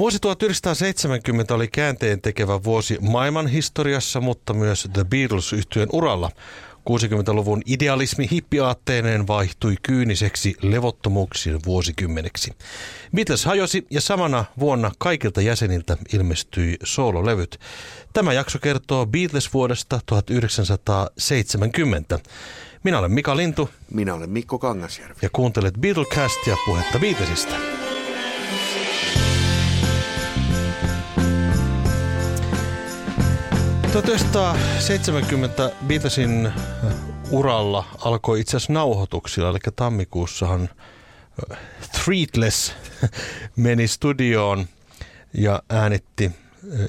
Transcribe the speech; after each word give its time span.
Vuosi 0.00 0.18
1970 0.20 1.54
oli 1.54 1.68
käänteen 1.68 2.20
tekevä 2.20 2.64
vuosi 2.64 2.98
maailman 3.00 3.46
historiassa, 3.46 4.20
mutta 4.20 4.54
myös 4.54 4.88
The 4.92 5.04
beatles 5.04 5.52
yhtyeen 5.52 5.88
uralla. 5.92 6.30
60-luvun 6.90 7.62
idealismi 7.66 8.28
hippiaatteineen 8.32 9.26
vaihtui 9.26 9.74
kyyniseksi 9.82 10.54
levottomuuksien 10.62 11.60
vuosikymmeneksi. 11.66 12.52
Beatles 13.14 13.44
hajosi 13.44 13.86
ja 13.90 14.00
samana 14.00 14.44
vuonna 14.58 14.90
kaikilta 14.98 15.40
jäseniltä 15.40 15.96
ilmestyi 16.14 16.76
soololevyt. 16.84 17.60
Tämä 18.12 18.32
jakso 18.32 18.58
kertoo 18.58 19.06
Beatles 19.06 19.54
vuodesta 19.54 20.00
1970. 20.06 22.18
Minä 22.84 22.98
olen 22.98 23.12
Mika 23.12 23.36
Lintu. 23.36 23.70
Minä 23.90 24.14
olen 24.14 24.30
Mikko 24.30 24.58
Kangasjärvi. 24.58 25.18
Ja 25.22 25.28
kuuntelet 25.32 25.74
Beatlecastia 25.80 26.56
puhetta 26.66 26.98
Beatlesista. 26.98 27.79
1970 33.92 35.70
Beatlesin 35.86 36.46
äh, 36.46 36.52
uralla 37.30 37.84
alkoi 37.98 38.40
itse 38.40 38.56
asiassa 38.56 38.72
nauhoituksilla, 38.72 39.48
eli 39.48 39.58
tammikuussahan 39.76 40.68
äh, 41.52 41.58
Threatless 41.92 42.72
meni 43.56 43.88
studioon 43.88 44.66
ja 45.34 45.62
äänitti 45.68 46.24
äh, 46.24 46.32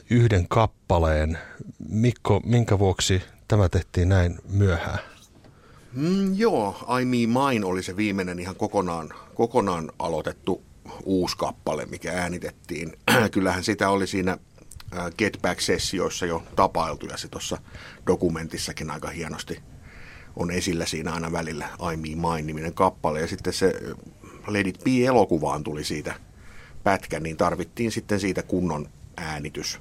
yhden 0.09 0.47
kappaleen. 0.47 1.37
Mikko, 1.89 2.41
minkä 2.45 2.79
vuoksi 2.79 3.21
tämä 3.47 3.69
tehtiin 3.69 4.09
näin 4.09 4.39
myöhään? 4.49 4.99
Mm, 5.93 6.33
joo, 6.35 6.75
I 7.01 7.05
Me 7.05 7.17
Mine 7.17 7.65
oli 7.65 7.83
se 7.83 7.97
viimeinen 7.97 8.39
ihan 8.39 8.55
kokonaan, 8.55 9.09
kokonaan 9.35 9.91
aloitettu 9.99 10.63
uusi 11.03 11.37
kappale, 11.37 11.85
mikä 11.85 12.11
äänitettiin. 12.11 12.93
Kyllähän 13.31 13.63
sitä 13.63 13.89
oli 13.89 14.07
siinä 14.07 14.37
Get 15.17 15.37
Back-sessioissa 15.41 16.25
jo 16.25 16.43
tapailtu 16.55 17.05
ja 17.05 17.17
se 17.17 17.27
tuossa 17.27 17.57
dokumentissakin 18.07 18.91
aika 18.91 19.09
hienosti 19.09 19.59
on 20.35 20.51
esillä 20.51 20.85
siinä 20.85 21.13
aina 21.13 21.31
välillä 21.31 21.69
I 21.93 21.97
Me 21.97 22.29
Mine-niminen 22.29 22.73
kappale. 22.73 23.21
Ja 23.21 23.27
sitten 23.27 23.53
se 23.53 23.73
Let 24.47 24.67
It 24.67 24.83
Be-elokuvaan 24.83 25.63
tuli 25.63 25.83
siitä 25.83 26.15
pätkä, 26.83 27.19
niin 27.19 27.37
tarvittiin 27.37 27.91
sitten 27.91 28.19
siitä 28.19 28.43
kunnon 28.43 28.89
äänitys 29.17 29.79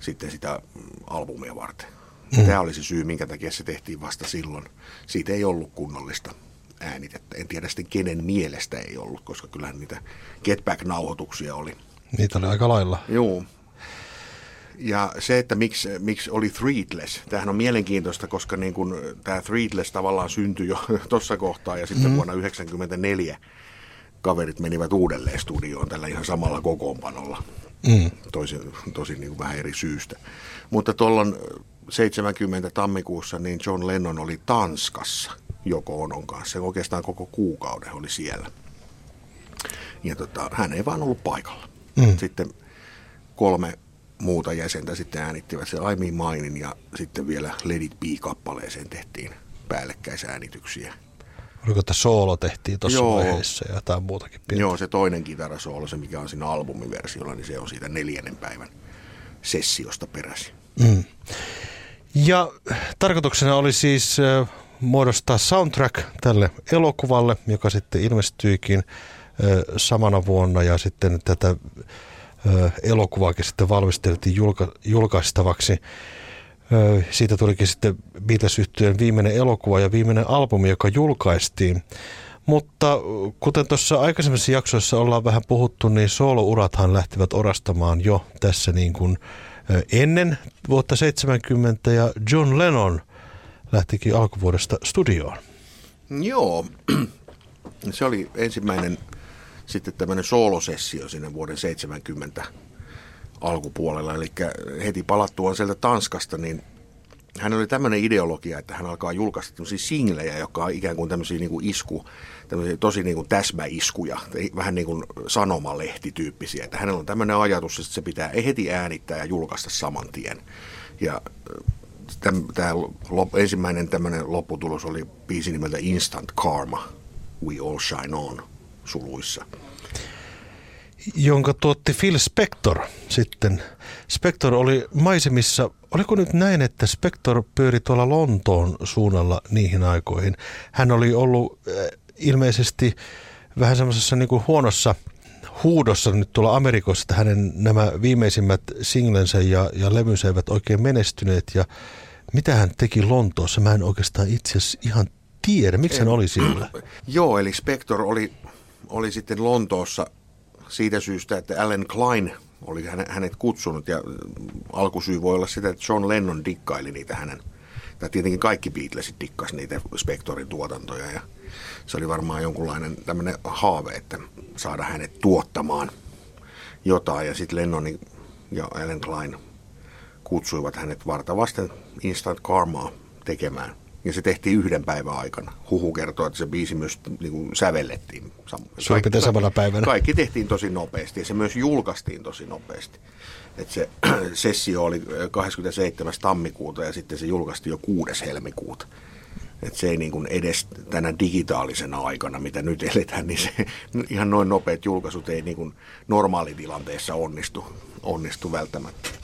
sitten 0.00 0.30
sitä 0.30 0.60
albumia 1.06 1.54
varten. 1.54 1.88
Mm. 2.36 2.46
Tämä 2.46 2.60
oli 2.60 2.74
se 2.74 2.82
syy, 2.82 3.04
minkä 3.04 3.26
takia 3.26 3.50
se 3.50 3.64
tehtiin 3.64 4.00
vasta 4.00 4.28
silloin. 4.28 4.64
Siitä 5.06 5.32
ei 5.32 5.44
ollut 5.44 5.72
kunnollista 5.74 6.34
äänitettä. 6.80 7.36
En 7.36 7.48
tiedä 7.48 7.68
sitten 7.68 7.86
kenen 7.86 8.24
mielestä 8.24 8.78
ei 8.78 8.96
ollut, 8.96 9.20
koska 9.24 9.48
kyllähän 9.48 9.80
niitä 9.80 10.02
Get 10.44 10.64
Back-nauhoituksia 10.64 11.54
oli. 11.54 11.76
Niitä 12.18 12.38
oli 12.38 12.46
aika 12.46 12.68
lailla. 12.68 12.98
Joo, 13.08 13.44
ja 14.80 15.12
se, 15.18 15.38
että 15.38 15.54
miksi, 15.54 15.88
miksi 15.98 16.30
oli 16.30 16.50
Threadless, 16.50 17.20
tämähän 17.28 17.48
on 17.48 17.56
mielenkiintoista, 17.56 18.26
koska 18.26 18.56
niin 18.56 18.74
kun 18.74 18.94
tämä 19.24 19.42
Threadless 19.42 19.92
tavallaan 19.92 20.30
syntyi 20.30 20.68
jo 20.68 20.84
tuossa 21.08 21.36
kohtaa 21.36 21.78
ja 21.78 21.86
sitten 21.86 22.10
mm. 22.10 22.16
vuonna 22.16 22.32
1994 22.32 23.38
kaverit 24.22 24.60
menivät 24.60 24.92
uudelleen 24.92 25.38
studioon 25.38 25.88
tällä 25.88 26.06
ihan 26.06 26.24
samalla 26.24 26.60
kokoonpanolla. 26.60 27.42
Mm. 27.86 28.10
Tosin, 28.32 28.72
tosin 28.94 29.20
niin 29.20 29.28
kuin 29.28 29.38
vähän 29.38 29.58
eri 29.58 29.74
syystä. 29.74 30.18
Mutta 30.70 30.94
tuolloin 30.94 31.34
70 31.90 32.70
tammikuussa 32.70 33.38
niin 33.38 33.58
John 33.66 33.86
Lennon 33.86 34.18
oli 34.18 34.40
Tanskassa 34.46 35.32
Joko 35.64 36.02
Onon 36.02 36.26
kanssa. 36.26 36.60
Oikeastaan 36.60 37.02
koko 37.02 37.26
kuukauden 37.26 37.92
oli 37.92 38.08
siellä. 38.08 38.50
Ja 40.04 40.16
tota, 40.16 40.50
hän 40.52 40.72
ei 40.72 40.84
vaan 40.84 41.02
ollut 41.02 41.24
paikalla. 41.24 41.68
Mm. 41.96 42.16
Sitten 42.18 42.50
kolme 43.36 43.78
muuta 44.20 44.52
jäsentä 44.52 44.94
sitten 44.94 45.22
äänittivät 45.22 45.68
se 45.68 45.76
I 46.06 46.10
Mainin 46.10 46.56
ja 46.56 46.76
sitten 46.94 47.26
vielä 47.26 47.54
Let 47.64 47.82
It 47.82 48.00
Be-kappaleeseen 48.00 48.88
tehtiin 48.88 49.30
päällekkäisäänityksiä. 49.68 50.94
Oliko 51.66 51.80
että 51.80 51.92
soolo 51.92 52.36
tehtiin 52.36 52.78
tuossa 52.78 53.04
vaiheessa 53.04 53.64
ja 53.68 53.74
jotain 53.74 54.02
muutakin 54.02 54.40
pientä? 54.48 54.60
Joo, 54.60 54.76
se 54.76 54.88
toinen 54.88 55.24
kitarasoolo, 55.24 55.86
se 55.86 55.96
mikä 55.96 56.20
on 56.20 56.28
siinä 56.28 56.46
albumiversiolla, 56.46 57.34
niin 57.34 57.46
se 57.46 57.58
on 57.58 57.68
siitä 57.68 57.88
neljännen 57.88 58.36
päivän 58.36 58.68
sessiosta 59.42 60.06
peräisin. 60.06 60.54
Mm. 60.80 61.04
Ja 62.14 62.52
tarkoituksena 62.98 63.56
oli 63.56 63.72
siis 63.72 64.16
muodostaa 64.80 65.38
soundtrack 65.38 66.00
tälle 66.20 66.50
elokuvalle, 66.72 67.36
joka 67.46 67.70
sitten 67.70 68.02
ilmestyikin 68.02 68.84
samana 69.76 70.26
vuonna 70.26 70.62
ja 70.62 70.78
sitten 70.78 71.18
tätä 71.24 71.56
elokuvaakin 72.82 73.44
sitten 73.44 73.68
valmisteltiin 73.68 74.36
julka, 74.36 74.72
julkaistavaksi. 74.84 75.80
Siitä 77.10 77.36
tulikin 77.36 77.66
sitten 77.66 77.96
beatles 78.26 78.60
viimeinen 78.98 79.32
elokuva 79.32 79.80
ja 79.80 79.92
viimeinen 79.92 80.30
albumi, 80.30 80.68
joka 80.68 80.88
julkaistiin. 80.88 81.82
Mutta 82.46 82.98
kuten 83.40 83.68
tuossa 83.68 84.00
aikaisemmissa 84.00 84.52
jaksoissa 84.52 84.98
ollaan 84.98 85.24
vähän 85.24 85.42
puhuttu, 85.48 85.88
niin 85.88 86.08
soolourathan 86.08 86.92
lähtivät 86.92 87.32
orastamaan 87.32 88.04
jo 88.04 88.26
tässä 88.40 88.72
niin 88.72 88.92
kuin 88.92 89.18
ennen 89.92 90.38
vuotta 90.68 90.96
70 90.96 91.92
ja 91.92 92.12
John 92.32 92.58
Lennon 92.58 93.00
lähtikin 93.72 94.16
alkuvuodesta 94.16 94.76
studioon. 94.84 95.36
Joo, 96.10 96.66
se 97.90 98.04
oli 98.04 98.30
ensimmäinen 98.34 98.98
sitten 99.70 99.94
tämmöinen 99.94 100.24
soolosessio 100.24 101.08
sinne 101.08 101.32
vuoden 101.32 101.56
70 101.56 102.44
alkupuolella. 103.40 104.14
Eli 104.14 104.32
heti 104.84 105.02
palattuaan 105.02 105.56
sieltä 105.56 105.74
Tanskasta, 105.74 106.38
niin 106.38 106.62
hän 107.38 107.52
oli 107.52 107.66
tämmöinen 107.66 108.04
ideologia, 108.04 108.58
että 108.58 108.74
hän 108.74 108.86
alkaa 108.86 109.12
julkaista 109.12 109.56
tämmöisiä 109.56 109.78
singlejä, 109.78 110.38
jotka 110.38 110.64
on 110.64 110.70
ikään 110.70 110.96
kuin 110.96 111.08
tämmöisiä 111.08 111.38
niin 111.38 111.50
kuin 111.50 111.68
isku, 111.68 112.04
tämmöisiä 112.48 112.76
tosi 112.76 113.02
niin 113.02 113.16
kuin 113.16 113.28
täsmäiskuja, 113.28 114.20
vähän 114.56 114.74
niin 114.74 114.86
kuin 114.86 115.04
sanomalehtityyppisiä. 115.26 116.64
Että 116.64 116.78
hänellä 116.78 117.00
on 117.00 117.06
tämmöinen 117.06 117.36
ajatus, 117.36 117.78
että 117.78 117.94
se 117.94 118.02
pitää 118.02 118.28
heti 118.28 118.72
äänittää 118.72 119.18
ja 119.18 119.24
julkaista 119.24 119.70
saman 119.70 120.08
tien. 120.12 120.42
Ja 121.00 121.20
tämä 122.20 122.72
ensimmäinen 123.36 123.88
tämmöinen 123.88 124.32
lopputulos 124.32 124.84
oli 124.84 125.04
biisi 125.26 125.52
nimeltä 125.52 125.76
Instant 125.80 126.32
Karma, 126.34 126.88
We 127.46 127.54
All 127.68 127.78
Shine 127.78 128.16
On 128.16 128.42
suluissa. 128.84 129.44
Jonka 131.14 131.54
tuotti 131.54 131.92
Phil 131.92 132.18
Spector 132.18 132.78
sitten. 133.08 133.62
Spector 134.08 134.54
oli 134.54 134.86
maisemissa, 134.94 135.70
oliko 135.90 136.14
nyt 136.14 136.32
näin, 136.32 136.62
että 136.62 136.86
Spector 136.86 137.42
pyöri 137.54 137.80
tuolla 137.80 138.08
Lontoon 138.08 138.76
suunnalla 138.84 139.40
niihin 139.50 139.82
aikoihin. 139.82 140.36
Hän 140.72 140.90
oli 140.92 141.14
ollut 141.14 141.58
äh, 141.68 141.74
ilmeisesti 142.16 142.96
vähän 143.58 143.76
semmoisessa 143.76 144.16
niin 144.16 144.28
kuin 144.28 144.42
huonossa 144.46 144.94
huudossa 145.64 146.10
nyt 146.10 146.32
tuolla 146.32 146.56
Amerikossa, 146.56 147.02
että 147.02 147.14
hänen 147.14 147.52
nämä 147.54 147.92
viimeisimmät 148.02 148.62
singlensä 148.82 149.40
ja, 149.40 149.70
ja 149.72 149.94
levynsä 149.94 150.28
eivät 150.28 150.48
oikein 150.48 150.82
menestyneet. 150.82 151.44
Ja 151.54 151.64
mitä 152.32 152.54
hän 152.54 152.70
teki 152.76 153.02
Lontoossa, 153.02 153.60
mä 153.60 153.74
en 153.74 153.82
oikeastaan 153.82 154.28
itse 154.28 154.58
asiassa 154.58 154.78
ihan 154.82 155.06
tiedä. 155.42 155.78
Miksi 155.78 155.98
hän 155.98 156.08
oli 156.08 156.28
siellä? 156.28 156.70
Joo, 157.06 157.38
eli 157.38 157.52
Spector 157.52 158.02
oli 158.02 158.32
oli 158.90 159.12
sitten 159.12 159.44
Lontoossa 159.44 160.06
siitä 160.68 161.00
syystä, 161.00 161.38
että 161.38 161.62
Alan 161.62 161.86
Klein 161.86 162.32
oli 162.66 162.84
hänet 163.08 163.36
kutsunut 163.36 163.88
ja 163.88 164.02
alkusyy 164.72 165.22
voi 165.22 165.34
olla 165.34 165.46
sitä, 165.46 165.68
että 165.68 165.84
John 165.88 166.08
Lennon 166.08 166.44
dikkaili 166.44 166.92
niitä 166.92 167.16
hänen, 167.16 167.42
tai 167.98 168.10
tietenkin 168.10 168.40
kaikki 168.40 168.70
Beatlesit 168.70 169.16
dikkasi 169.20 169.56
niitä 169.56 169.80
Spectorin 169.96 170.48
tuotantoja 170.48 171.10
ja 171.10 171.20
se 171.86 171.96
oli 171.96 172.08
varmaan 172.08 172.42
jonkunlainen 172.42 172.96
tämmöinen 172.96 173.34
haave, 173.44 173.92
että 173.92 174.18
saada 174.56 174.82
hänet 174.82 175.18
tuottamaan 175.20 175.90
jotain. 176.84 177.26
Ja 177.26 177.34
sitten 177.34 177.56
Lennon 177.58 177.98
ja 178.52 178.68
Alan 178.74 179.00
Klein 179.00 179.36
kutsuivat 180.24 180.76
hänet 180.76 181.06
vartavasten 181.06 181.70
Instant 182.02 182.40
Karmaa 182.40 182.90
tekemään 183.24 183.74
ja 184.04 184.12
se 184.12 184.22
tehtiin 184.22 184.58
yhden 184.58 184.84
päivän 184.84 185.16
aikana. 185.16 185.52
Huhu 185.70 185.92
kertoo, 185.92 186.26
että 186.26 186.38
se 186.38 186.46
biisi 186.46 186.74
myös 186.74 186.98
niin 187.20 187.32
kuin 187.32 187.56
sävellettiin. 187.56 188.32
Suurin 188.78 189.22
samana 189.22 189.50
päivänä. 189.50 189.84
Kaikki 189.84 190.14
tehtiin 190.14 190.48
tosi 190.48 190.70
nopeasti 190.70 191.20
ja 191.20 191.26
se 191.26 191.34
myös 191.34 191.56
julkaistiin 191.56 192.22
tosi 192.22 192.46
nopeasti. 192.46 192.98
että 193.58 193.74
se 193.74 193.88
sessio 194.34 194.84
oli 194.84 195.02
27. 195.30 196.14
tammikuuta 196.20 196.84
ja 196.84 196.92
sitten 196.92 197.18
se 197.18 197.26
julkaistiin 197.26 197.70
jo 197.70 197.78
6. 197.78 198.24
helmikuuta. 198.26 198.86
Että 199.62 199.78
se 199.78 199.90
ei 199.90 199.96
niin 199.96 200.12
kuin 200.12 200.26
edes 200.26 200.66
tänä 200.90 201.14
digitaalisena 201.18 201.98
aikana, 201.98 202.38
mitä 202.38 202.62
nyt 202.62 202.82
eletään, 202.82 203.26
niin 203.26 203.38
se 203.38 203.50
ihan 204.10 204.30
noin 204.30 204.48
nopeat 204.48 204.84
julkaisut 204.84 205.28
ei 205.28 205.42
niin 205.42 205.56
kuin 205.56 205.74
normaalitilanteessa 206.08 207.14
onnistu, 207.14 207.64
onnistu 208.02 208.52
välttämättä. 208.52 209.19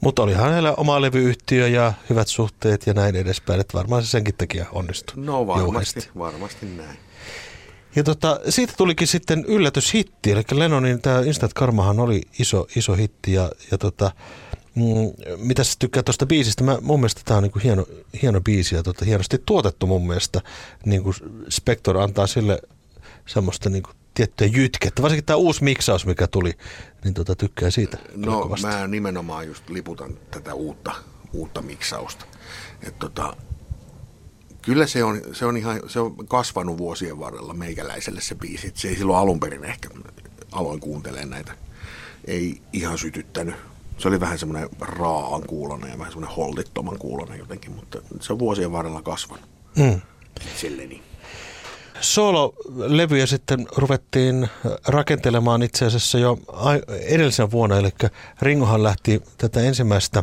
Mutta 0.00 0.22
olihan 0.22 0.44
hänellä 0.44 0.74
oma 0.74 1.00
levyyhtiö 1.00 1.68
ja 1.68 1.92
hyvät 2.10 2.28
suhteet 2.28 2.86
ja 2.86 2.94
näin 2.94 3.16
edespäin, 3.16 3.60
että 3.60 3.78
varmaan 3.78 4.02
se 4.02 4.08
senkin 4.08 4.34
takia 4.34 4.66
onnistui. 4.72 5.24
No 5.24 5.46
varmasti, 5.46 6.08
varmasti 6.18 6.66
näin. 6.66 6.98
Ja 7.96 8.04
tota, 8.04 8.40
siitä 8.48 8.72
tulikin 8.76 9.06
sitten 9.06 9.44
yllätyshitti, 9.44 10.32
eli 10.32 10.42
Lennonin 10.52 11.00
tämä 11.00 11.20
Instant 11.20 11.52
Karmahan 11.52 12.00
oli 12.00 12.22
iso, 12.38 12.66
iso 12.76 12.94
hitti 12.94 13.32
ja, 13.32 13.50
ja 13.70 13.78
tota, 13.78 14.10
mm, 14.74 14.84
mitä 15.36 15.64
sä 15.64 15.74
tykkää 15.78 16.02
tuosta 16.02 16.26
biisistä? 16.26 16.64
Mä, 16.64 16.78
mun 16.80 17.00
mielestä 17.00 17.20
tämä 17.24 17.38
on 17.38 17.42
niinku 17.42 17.58
hieno, 17.64 17.86
hieno 18.22 18.40
biisi 18.40 18.74
ja 18.74 18.82
tota, 18.82 19.04
hienosti 19.04 19.42
tuotettu 19.46 19.86
mun 19.86 20.06
mielestä. 20.06 20.40
Niinku 20.86 21.14
Spector 21.48 21.98
antaa 21.98 22.26
sille 22.26 22.62
semmoista 23.26 23.70
niinku 23.70 23.90
tiettyä 24.14 24.46
jytkettä. 24.46 25.02
Varsinkin 25.02 25.24
tämä 25.24 25.36
uusi 25.36 25.64
miksaus, 25.64 26.06
mikä 26.06 26.26
tuli, 26.26 26.52
niin 27.04 27.14
tota, 27.14 27.36
tykkää 27.36 27.70
siitä. 27.70 27.98
No 28.16 28.50
mä 28.62 28.86
nimenomaan 28.86 29.46
just 29.46 29.70
liputan 29.70 30.18
tätä 30.30 30.54
uutta, 30.54 30.92
uutta 31.32 31.62
miksausta. 31.62 32.24
Et 32.82 32.98
tota, 32.98 33.36
kyllä 34.62 34.86
se 34.86 35.04
on, 35.04 35.20
se 35.32 35.46
on 35.46 35.56
ihan 35.56 35.80
se 35.86 36.00
on 36.00 36.26
kasvanut 36.26 36.78
vuosien 36.78 37.18
varrella 37.18 37.54
meikäläiselle 37.54 38.20
se 38.20 38.34
biisi. 38.34 38.72
Se 38.74 38.88
ei 38.88 38.96
silloin 38.96 39.18
alun 39.18 39.40
perin 39.40 39.64
ehkä 39.64 39.88
aloin 40.52 40.80
kuuntelemaan 40.80 41.30
näitä. 41.30 41.52
Ei 42.24 42.62
ihan 42.72 42.98
sytyttänyt. 42.98 43.54
Se 43.98 44.08
oli 44.08 44.20
vähän 44.20 44.38
semmoinen 44.38 44.68
raaan 44.80 45.42
kuulonen 45.42 45.90
ja 45.90 45.98
vähän 45.98 46.12
semmoinen 46.12 46.36
holdittoman 46.36 46.98
kuulonen 46.98 47.38
jotenkin, 47.38 47.72
mutta 47.72 47.98
se 48.20 48.32
on 48.32 48.38
vuosien 48.38 48.72
varrella 48.72 49.02
kasvanut. 49.02 49.44
Mm. 49.76 50.00
Itselleni. 50.46 51.09
Solo-levyjä 52.00 53.26
sitten 53.26 53.66
ruvettiin 53.76 54.48
rakentelemaan 54.86 55.62
itse 55.62 55.86
asiassa 55.86 56.18
jo 56.18 56.38
edellisen 57.06 57.50
vuonna, 57.50 57.78
eli 57.78 57.90
Ringohan 58.42 58.82
lähti 58.82 59.22
tätä 59.38 59.60
ensimmäistä 59.60 60.22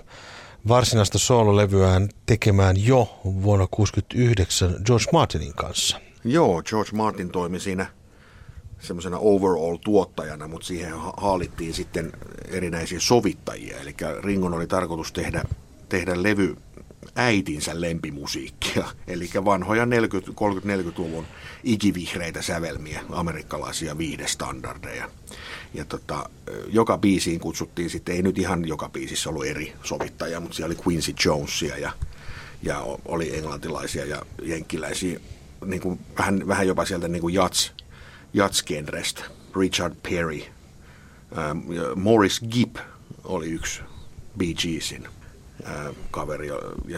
varsinaista 0.67 1.17
soololevyään 1.17 2.09
tekemään 2.25 2.85
jo 2.85 3.19
vuonna 3.23 3.67
1969 3.67 4.75
George 4.85 5.05
Martinin 5.13 5.53
kanssa. 5.53 6.01
Joo, 6.23 6.63
George 6.63 6.91
Martin 6.93 7.29
toimi 7.29 7.59
siinä 7.59 7.85
semmoisena 8.79 9.17
overall-tuottajana, 9.17 10.47
mutta 10.47 10.67
siihen 10.67 10.93
haalittiin 11.17 11.73
sitten 11.73 12.11
erinäisiä 12.47 12.99
sovittajia. 12.99 13.77
Eli 13.77 13.95
Ringon 14.19 14.53
oli 14.53 14.67
tarkoitus 14.67 15.11
tehdä, 15.11 15.43
tehdä 15.89 16.23
levy 16.23 16.55
äitinsä 17.15 17.81
lempimusiikkia, 17.81 18.87
eli 19.07 19.29
vanhoja 19.45 19.85
30-40-luvun 19.85 21.27
ikivihreitä 21.63 22.41
sävelmiä, 22.41 23.01
amerikkalaisia 23.09 23.97
viidestandardeja. 23.97 25.09
Ja 25.73 25.85
tota, 25.85 26.29
joka 26.67 26.97
biisiin 26.97 27.39
kutsuttiin 27.39 27.89
sitten, 27.89 28.15
ei 28.15 28.21
nyt 28.21 28.37
ihan 28.37 28.67
joka 28.67 28.89
biisissä 28.89 29.29
ollut 29.29 29.45
eri 29.45 29.73
sovittaja, 29.83 30.39
mutta 30.39 30.55
siellä 30.55 30.73
oli 30.73 30.83
Quincy 30.87 31.13
Jonesia 31.25 31.77
ja, 31.77 31.91
ja 32.63 32.85
oli 33.05 33.35
englantilaisia 33.37 34.05
ja 34.05 34.21
jenkkiläisiä, 34.41 35.19
niin 35.65 35.81
kuin, 35.81 35.99
vähän, 36.17 36.47
vähän 36.47 36.67
jopa 36.67 36.85
sieltä 36.85 37.07
niin 37.07 37.21
kuin 37.21 37.33
jats. 37.33 37.73
Richard 39.55 39.95
Perry, 40.03 40.41
ähm, 41.37 41.59
Morris 41.95 42.41
Gibb 42.51 42.75
oli 43.23 43.49
yksi 43.49 43.81
Bee 44.37 44.53
Geesin 44.53 45.07
kaveri, 46.11 46.47
ja 46.47 46.55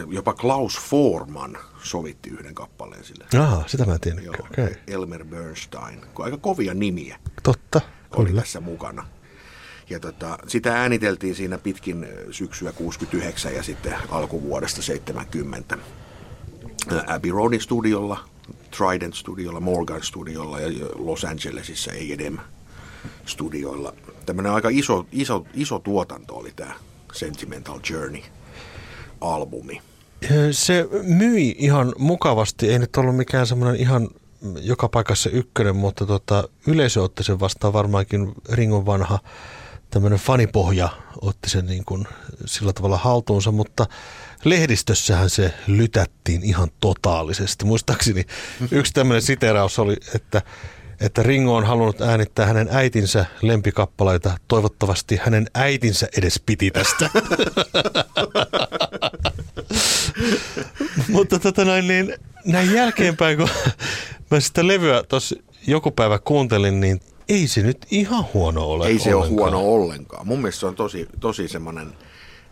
jopa 0.08 0.34
Klaus 0.34 0.78
Forman 0.80 1.58
sovitti 1.82 2.30
yhden 2.30 2.54
kappaleen 2.54 3.04
sille. 3.04 3.24
Aha, 3.38 3.64
sitä 3.66 3.84
mä 3.84 3.92
en 3.92 4.00
tiedä. 4.00 4.20
Okay. 4.50 4.74
Elmer 4.86 5.24
Bernstein, 5.24 6.00
aika 6.18 6.36
kovia 6.36 6.74
nimiä. 6.74 7.18
Totta, 7.42 7.80
oli 8.16 8.26
kyllä. 8.26 8.40
tässä 8.40 8.60
mukana. 8.60 9.06
Ja 9.90 10.00
tota, 10.00 10.38
sitä 10.46 10.80
ääniteltiin 10.80 11.34
siinä 11.34 11.58
pitkin 11.58 12.06
syksyä 12.30 12.72
69 12.72 13.54
ja 13.54 13.62
sitten 13.62 13.94
alkuvuodesta 14.10 14.82
70. 14.82 15.78
Abbey 17.06 17.30
Roadin 17.30 17.60
studiolla, 17.60 18.24
Trident 18.78 19.14
studiolla, 19.14 19.60
Morgan 19.60 20.02
studiolla 20.02 20.60
ja 20.60 20.86
Los 20.94 21.24
Angelesissa 21.24 21.90
A&M 21.90 22.38
studioilla. 23.26 23.94
Tämmöinen 24.26 24.52
aika 24.52 24.68
iso, 24.68 25.06
iso, 25.12 25.46
iso 25.54 25.78
tuotanto 25.78 26.34
oli 26.34 26.52
tämä 26.56 26.74
Sentimental 27.12 27.80
Journey– 27.90 28.22
albumi? 29.20 29.82
Se 30.50 30.88
myi 31.02 31.56
ihan 31.58 31.94
mukavasti, 31.98 32.68
ei 32.68 32.78
nyt 32.78 32.96
ollut 32.96 33.16
mikään 33.16 33.46
semmoinen 33.46 33.80
ihan 33.80 34.08
joka 34.60 34.88
paikassa 34.88 35.30
ykkönen, 35.30 35.76
mutta 35.76 36.06
tota, 36.06 36.48
yleisö 36.66 37.02
otti 37.02 37.24
sen 37.24 37.40
vastaan 37.40 37.72
varmaankin 37.72 38.32
Ringon 38.52 38.86
vanha 38.86 39.18
tämmöinen 39.90 40.18
fanipohja 40.18 40.88
otti 41.20 41.50
sen 41.50 41.66
niin 41.66 41.84
kuin 41.84 42.06
sillä 42.46 42.72
tavalla 42.72 42.96
haltuunsa, 42.96 43.52
mutta 43.52 43.86
lehdistössähän 44.44 45.30
se 45.30 45.54
lytättiin 45.66 46.42
ihan 46.42 46.68
totaalisesti. 46.80 47.64
Muistaakseni 47.64 48.24
yksi 48.70 48.92
tämmöinen 48.92 49.22
siteraus 49.22 49.78
oli, 49.78 49.96
että 50.14 50.42
että 51.00 51.22
Ringo 51.22 51.56
on 51.56 51.64
halunnut 51.66 52.00
äänittää 52.00 52.46
hänen 52.46 52.68
äitinsä 52.70 53.26
lempikappaleita. 53.42 54.36
Toivottavasti 54.48 55.20
hänen 55.22 55.46
äitinsä 55.54 56.08
edes 56.16 56.42
piti 56.46 56.70
tästä. 56.70 57.10
Mutta 61.10 61.38
tota 61.38 61.64
noin, 61.64 61.88
niin 61.88 62.14
näin 62.44 62.72
jälkeenpäin, 62.72 63.38
kun 63.38 63.48
mä 64.30 64.40
sitä 64.40 64.66
levyä 64.66 65.02
tuossa 65.08 65.36
joku 65.66 65.90
päivä 65.90 66.18
kuuntelin, 66.18 66.80
niin 66.80 67.00
ei 67.28 67.46
se 67.48 67.62
nyt 67.62 67.86
ihan 67.90 68.24
huono 68.34 68.64
ole 68.64 68.86
Ei 68.86 68.98
se 68.98 69.14
ollenkaan. 69.14 69.32
ole 69.32 69.50
huono 69.50 69.74
ollenkaan. 69.74 70.26
Mun 70.26 70.38
mielestä 70.38 70.60
se 70.60 70.66
on 70.66 70.74
tosi, 70.74 71.06
tosi 71.20 71.48
semmoinen 71.48 71.92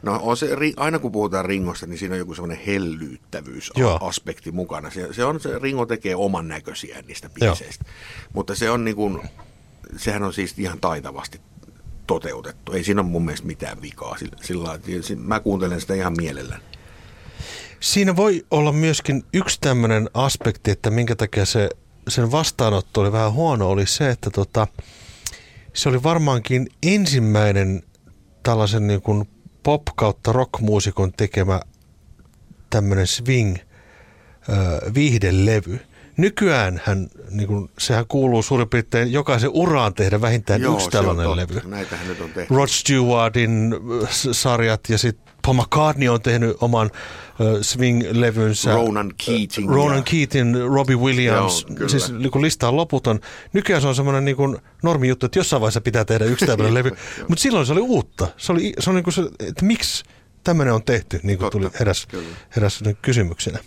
No 0.03 0.21
on 0.23 0.37
se, 0.37 0.49
aina 0.77 0.99
kun 0.99 1.13
puhutaan 1.13 1.45
Ringosta, 1.45 1.87
niin 1.87 1.99
siinä 1.99 2.15
on 2.15 2.19
joku 2.19 2.35
semmoinen 2.35 2.65
hellyyttävyysaspekti 2.67 4.53
mukana. 4.53 4.91
Se, 4.91 5.13
se, 5.13 5.25
on, 5.25 5.41
se 5.41 5.59
Ringo 5.59 5.87
tekee 5.87 6.17
oman 6.17 6.49
näköisiä 6.49 7.03
niistä 7.07 7.29
biiseistä. 7.29 7.85
Mutta 8.33 8.55
se 8.55 8.71
on 8.71 8.85
niin 8.85 8.97
kuin, 8.97 9.21
sehän 9.97 10.23
on 10.23 10.33
siis 10.33 10.59
ihan 10.59 10.81
taitavasti 10.81 11.41
toteutettu. 12.07 12.73
Ei 12.73 12.85
siinä 12.85 13.01
ole 13.01 13.11
mun 13.11 13.25
mielestä 13.25 13.47
mitään 13.47 13.83
vikaa. 13.83 14.19
Sillä, 14.19 14.37
sillä, 14.41 15.23
mä 15.23 15.41
kuuntelen 15.41 15.81
sitä 15.81 15.95
ihan 15.95 16.15
mielelläni. 16.17 16.63
Siinä 17.81 18.17
voi 18.17 18.47
olla 18.51 18.73
myöskin 18.73 19.23
yksi 19.35 19.59
tämmöinen 19.61 20.11
aspekti, 20.15 20.71
että 20.71 20.91
minkä 20.91 21.17
takia 21.17 21.47
se, 21.47 21.69
sen 22.09 22.31
vastaanotto 22.31 23.01
oli 23.01 23.13
vähän 23.13 23.33
huono, 23.33 23.69
oli 23.69 23.87
se, 23.87 24.11
että 24.11 24.31
tota, 24.31 24.67
se 25.75 25.89
oli 25.89 26.03
varmaankin 26.03 26.69
ensimmäinen 26.83 27.83
tällaisen 28.43 28.87
niin 28.87 29.03
kuin 29.03 29.29
pop 29.63 29.83
kautta 29.97 30.33
rockmuusikon 30.33 31.13
tekemä 31.13 31.61
tämmöinen 32.71 33.07
swing 33.07 33.57
viihdelevy. 34.95 35.81
Nykyään 36.17 36.81
hän, 36.85 37.09
niin 37.31 37.49
kuin, 37.49 37.71
sehän 37.79 38.07
kuuluu 38.09 38.43
suurin 38.43 38.69
piirtein 38.69 39.13
jokaisen 39.13 39.51
uraan 39.53 39.95
tehdä 39.95 40.21
vähintään 40.21 40.61
Joo, 40.61 40.75
yksi 40.75 40.91
tällainen 40.91 41.37
levy. 41.37 41.61
Näitähän 41.65 42.09
nyt 42.09 42.21
on 42.21 42.31
tehty. 42.31 42.55
Rod 42.55 42.69
Stewartin 42.69 43.75
sarjat 44.33 44.81
ja 44.89 44.99
sitten 44.99 45.35
Paul 45.43 45.57
McCartney 45.57 46.09
on 46.09 46.23
tehnyt 46.23 46.57
oman 46.61 46.91
swing-levynsä. 47.63 48.75
Ronan 48.75 49.13
Keating. 49.27 49.71
Ronan 49.71 50.05
Keating, 50.05 50.57
Robbie 50.75 50.97
Williams. 50.97 51.67
Joo, 51.79 51.89
siis 51.89 52.13
niin 52.13 52.43
lista 52.43 52.69
on 52.69 52.77
loputon. 52.77 53.21
Nykyään 53.53 53.83
se 53.83 53.89
on 53.89 53.95
semmoinen 53.95 54.25
niin 54.25 54.37
kuin 54.37 54.57
normi 54.83 55.09
juttu, 55.09 55.27
että 55.27 55.39
jossain 55.39 55.61
vaiheessa 55.61 55.81
pitää 55.81 56.05
tehdä 56.05 56.25
yksi 56.25 56.47
tämmöinen 56.47 56.75
levy. 56.75 56.91
Mutta 57.29 57.43
silloin 57.43 57.67
se 57.67 57.73
oli 57.73 57.81
uutta. 57.81 58.29
Se 58.37 58.53
oli, 58.53 58.73
se 58.79 58.91
oli 58.91 58.97
niin 58.97 59.05
kuin 59.05 59.15
se, 59.15 59.23
että 59.41 59.65
miksi 59.65 60.05
tämmöinen 60.45 60.75
on 60.75 60.83
tehty, 60.83 61.21
niin 61.23 61.39
kuin 61.39 61.53
tuli 61.53 61.69
heräs, 61.81 62.09
heräs 62.57 62.81
kysymyksenä. 63.03 63.59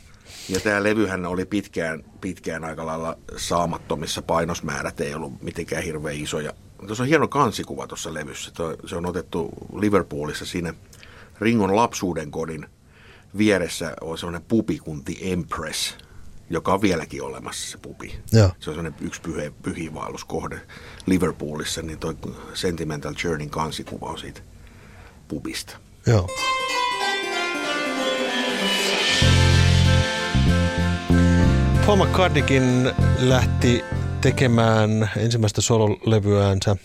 Ja 0.49 0.59
tämä 0.59 0.83
levyhän 0.83 1.25
oli 1.25 1.45
pitkään, 1.45 2.03
pitkään 2.21 2.63
aika 2.63 2.85
lailla 2.85 3.17
saamattomissa 3.37 4.21
painosmäärät, 4.21 5.01
ei 5.01 5.13
ollut 5.13 5.41
mitenkään 5.41 5.83
hirveän 5.83 6.15
isoja. 6.15 6.53
Tuossa 6.87 7.03
on 7.03 7.09
hieno 7.09 7.27
kansikuva 7.27 7.87
tuossa 7.87 8.13
levyssä. 8.13 8.51
Se 8.85 8.95
on 8.95 9.05
otettu 9.05 9.49
Liverpoolissa 9.75 10.45
siinä 10.45 10.73
Ringon 11.41 11.75
lapsuuden 11.75 12.31
kodin 12.31 12.65
vieressä 13.37 13.93
on 14.01 14.17
sellainen 14.17 14.47
pupikunti 14.47 15.17
Empress, 15.21 15.97
joka 16.49 16.73
on 16.73 16.81
vieläkin 16.81 17.23
olemassa 17.23 17.71
se 17.71 17.77
pupi. 17.77 18.19
Ja. 18.31 18.49
Se 18.59 18.69
on 18.69 18.75
sellainen 18.75 18.95
yksi 19.01 19.21
pyhe, 19.21 19.53
pyhiinvaelluskohde 19.63 20.61
Liverpoolissa, 21.05 21.81
niin 21.81 21.99
tuo 21.99 22.13
Sentimental 22.53 23.13
Journeyn 23.23 23.49
kansikuva 23.49 24.05
on 24.05 24.19
siitä 24.19 24.41
pubista. 25.27 25.77
Joo. 26.07 26.27
Paul 31.85 32.05
McCartneykin 32.05 32.91
lähti 33.19 33.83
tekemään 34.21 35.09
ensimmäistä 35.17 35.61
sololevyäänsä 35.61 36.75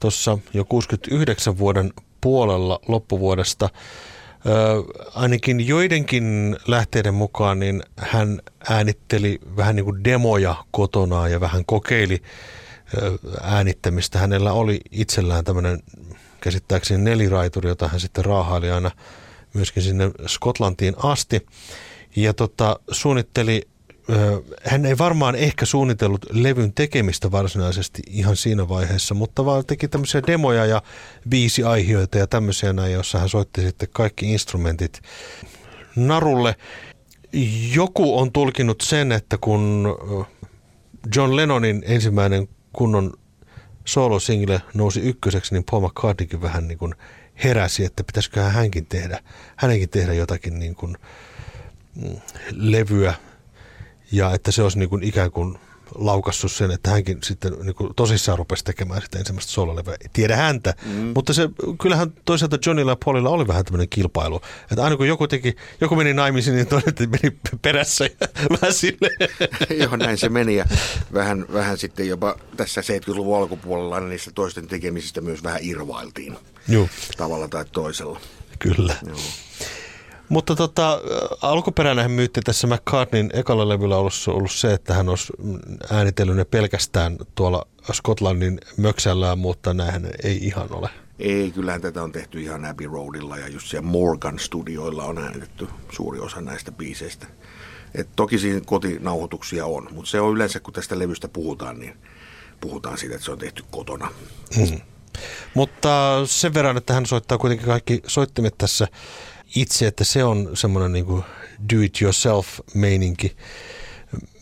tuossa 0.00 0.38
jo 0.54 0.64
69 0.64 1.58
vuoden 1.58 1.92
puolella 2.20 2.80
loppuvuodesta. 2.88 3.68
Ainakin 5.14 5.66
joidenkin 5.66 6.56
lähteiden 6.66 7.14
mukaan 7.14 7.58
niin 7.58 7.82
hän 7.96 8.40
äänitteli 8.70 9.40
vähän 9.56 9.76
niin 9.76 9.84
kuin 9.84 10.04
demoja 10.04 10.54
kotona 10.70 11.28
ja 11.28 11.40
vähän 11.40 11.64
kokeili 11.64 12.22
äänittämistä. 13.42 14.18
Hänellä 14.18 14.52
oli 14.52 14.80
itsellään 14.90 15.44
tämmöinen 15.44 15.82
käsittääkseni 16.40 17.04
neliraituri, 17.04 17.68
jota 17.68 17.88
hän 17.88 18.00
sitten 18.00 18.24
raahaili 18.24 18.70
aina 18.70 18.90
myöskin 19.54 19.82
sinne 19.82 20.10
Skotlantiin 20.26 20.94
asti. 21.02 21.46
Ja 22.16 22.34
tota, 22.34 22.80
suunnitteli 22.90 23.68
hän 24.64 24.86
ei 24.86 24.98
varmaan 24.98 25.34
ehkä 25.34 25.66
suunnitellut 25.66 26.26
levyn 26.30 26.72
tekemistä 26.72 27.30
varsinaisesti 27.30 28.02
ihan 28.10 28.36
siinä 28.36 28.68
vaiheessa, 28.68 29.14
mutta 29.14 29.44
vaan 29.44 29.66
teki 29.66 29.88
tämmöisiä 29.88 30.22
demoja 30.26 30.66
ja 30.66 30.82
viisi 31.30 31.64
aihioita 31.64 32.18
ja 32.18 32.26
tämmöisiä 32.26 32.72
näin, 32.72 32.92
jossa 32.92 33.18
hän 33.18 33.28
soitti 33.28 33.60
sitten 33.60 33.88
kaikki 33.92 34.32
instrumentit 34.32 35.02
narulle. 35.96 36.56
Joku 37.74 38.18
on 38.18 38.32
tulkinut 38.32 38.80
sen, 38.80 39.12
että 39.12 39.38
kun 39.40 39.88
John 41.16 41.36
Lennonin 41.36 41.82
ensimmäinen 41.86 42.48
kunnon 42.72 43.12
solo-single 43.84 44.62
nousi 44.74 45.00
ykköseksi, 45.00 45.54
niin 45.54 45.64
Paul 45.70 45.86
McCartneykin 45.86 46.42
vähän 46.42 46.68
niin 46.68 46.78
kuin 46.78 46.94
heräsi, 47.44 47.84
että 47.84 48.04
pitäisikö 48.04 48.42
hänkin 48.42 48.86
tehdä, 48.86 49.20
hänenkin 49.56 49.88
tehdä 49.88 50.12
jotakin 50.12 50.58
niin 50.58 50.74
kuin 50.74 50.96
mm, 51.94 52.16
levyä 52.50 53.14
ja 54.12 54.34
että 54.34 54.52
se 54.52 54.62
olisi 54.62 54.78
niin 54.78 54.88
kuin 54.88 55.02
ikään 55.02 55.30
kuin 55.30 55.58
laukassut 55.94 56.52
sen, 56.52 56.70
että 56.70 56.90
hänkin 56.90 57.18
sitten 57.22 57.52
niin 57.62 57.74
kuin 57.74 57.94
tosissaan 57.96 58.38
rupesi 58.38 58.64
tekemään 58.64 59.02
sitten 59.02 59.18
ensimmäistä 59.18 59.52
sololevyä. 59.52 59.96
Tiedä 60.12 60.36
häntä, 60.36 60.74
mm. 60.84 61.12
mutta 61.14 61.32
se, 61.32 61.48
kyllähän 61.80 62.12
toisaalta 62.24 62.58
Johnilla 62.66 62.92
ja 62.92 62.96
Paulilla 63.04 63.28
oli 63.28 63.46
vähän 63.46 63.64
tämmöinen 63.64 63.88
kilpailu. 63.88 64.40
Että 64.70 64.84
aina 64.84 64.96
kun 64.96 65.08
joku, 65.08 65.28
teki, 65.28 65.56
joku 65.80 65.96
meni 65.96 66.14
naimisiin, 66.14 66.56
niin 66.56 66.66
toinen 66.66 66.94
meni 66.98 67.36
perässä 67.62 68.04
ja 68.04 68.28
vähän 68.62 68.72
sille. 68.74 69.10
Joo, 69.82 69.96
näin 69.96 70.18
se 70.18 70.28
meni 70.28 70.56
ja 70.56 70.64
vähän, 71.12 71.46
vähän 71.52 71.78
sitten 71.78 72.08
jopa 72.08 72.36
tässä 72.56 72.80
70-luvun 72.80 73.38
alkupuolella 73.38 74.00
niistä 74.00 74.30
toisten 74.34 74.66
tekemisistä 74.66 75.20
myös 75.20 75.42
vähän 75.42 75.60
irvailtiin. 75.62 76.36
Joo. 76.68 76.88
Tavalla 77.16 77.48
tai 77.48 77.64
toisella. 77.72 78.20
Kyllä. 78.58 78.96
Joo. 79.06 79.18
Mutta 80.28 80.56
tota, 80.56 81.00
alkuperäinen 81.42 82.10
myytti 82.10 82.40
tässä 82.40 82.66
McCartneyn 82.66 83.30
ekalla 83.32 83.68
levyllä 83.68 83.96
ollut, 83.96 84.12
ollut 84.26 84.52
se, 84.52 84.72
että 84.72 84.94
hän 84.94 85.08
olisi 85.08 85.32
äänitellyt 85.90 86.36
ne 86.36 86.44
pelkästään 86.44 87.16
tuolla 87.34 87.66
Skotlannin 87.92 88.60
möksällään, 88.76 89.38
mutta 89.38 89.74
näinhän 89.74 90.10
ei 90.22 90.36
ihan 90.36 90.68
ole. 90.72 90.90
Ei, 91.18 91.50
kyllähän 91.50 91.80
tätä 91.80 92.02
on 92.02 92.12
tehty 92.12 92.40
ihan 92.40 92.64
Abbey 92.64 92.86
Roadilla 92.86 93.36
ja 93.36 93.48
just 93.48 93.66
siellä 93.66 93.88
Morgan 93.88 94.38
studioilla 94.38 95.04
on 95.04 95.18
äänitetty 95.18 95.68
suuri 95.90 96.18
osa 96.18 96.40
näistä 96.40 96.72
biiseistä. 96.72 97.26
Et 97.94 98.08
toki 98.16 98.38
siinä 98.38 98.60
kotinauhoituksia 98.66 99.66
on, 99.66 99.88
mutta 99.90 100.10
se 100.10 100.20
on 100.20 100.32
yleensä, 100.32 100.60
kun 100.60 100.74
tästä 100.74 100.98
levystä 100.98 101.28
puhutaan, 101.28 101.78
niin 101.78 101.96
puhutaan 102.60 102.98
siitä, 102.98 103.14
että 103.14 103.24
se 103.24 103.32
on 103.32 103.38
tehty 103.38 103.64
kotona. 103.70 104.10
Hmm. 104.56 104.80
Mutta 105.54 106.22
sen 106.26 106.54
verran, 106.54 106.76
että 106.76 106.94
hän 106.94 107.06
soittaa 107.06 107.38
kuitenkin 107.38 107.66
kaikki 107.66 108.00
soittimet 108.06 108.54
tässä 108.58 108.88
itse, 109.56 109.86
että 109.86 110.04
se 110.04 110.24
on 110.24 110.50
semmoinen 110.54 110.92
niin 110.92 111.24
do-it-yourself-meininki, 111.72 113.36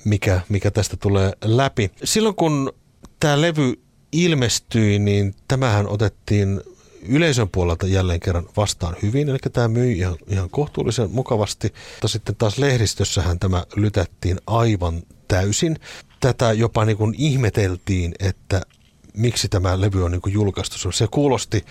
mikä, 0.04 0.40
mikä 0.48 0.70
tästä 0.70 0.96
tulee 0.96 1.32
läpi. 1.44 1.90
Silloin 2.04 2.34
kun 2.34 2.72
tämä 3.20 3.40
levy 3.40 3.74
ilmestyi, 4.12 4.98
niin 4.98 5.34
tämähän 5.48 5.88
otettiin 5.88 6.60
yleisön 7.08 7.48
puolelta 7.48 7.86
jälleen 7.86 8.20
kerran 8.20 8.48
vastaan 8.56 8.96
hyvin, 9.02 9.28
eli 9.28 9.38
tämä 9.52 9.68
myi 9.68 9.98
ihan, 9.98 10.16
ihan 10.28 10.50
kohtuullisen 10.50 11.10
mukavasti. 11.10 11.72
Mutta 11.92 12.08
sitten 12.08 12.36
taas 12.36 12.58
lehdistössähän 12.58 13.38
tämä 13.38 13.64
lytättiin 13.76 14.38
aivan 14.46 15.02
täysin. 15.28 15.78
Tätä 16.20 16.52
jopa 16.52 16.84
niin 16.84 16.96
kuin 16.96 17.14
ihmeteltiin, 17.18 18.14
että 18.18 18.62
miksi 19.16 19.48
tämä 19.48 19.80
levy 19.80 20.04
on 20.04 20.10
niin 20.10 20.22
kuin 20.22 20.32
julkaistu. 20.32 20.92
Se 20.92 21.06
kuulosti 21.10 21.64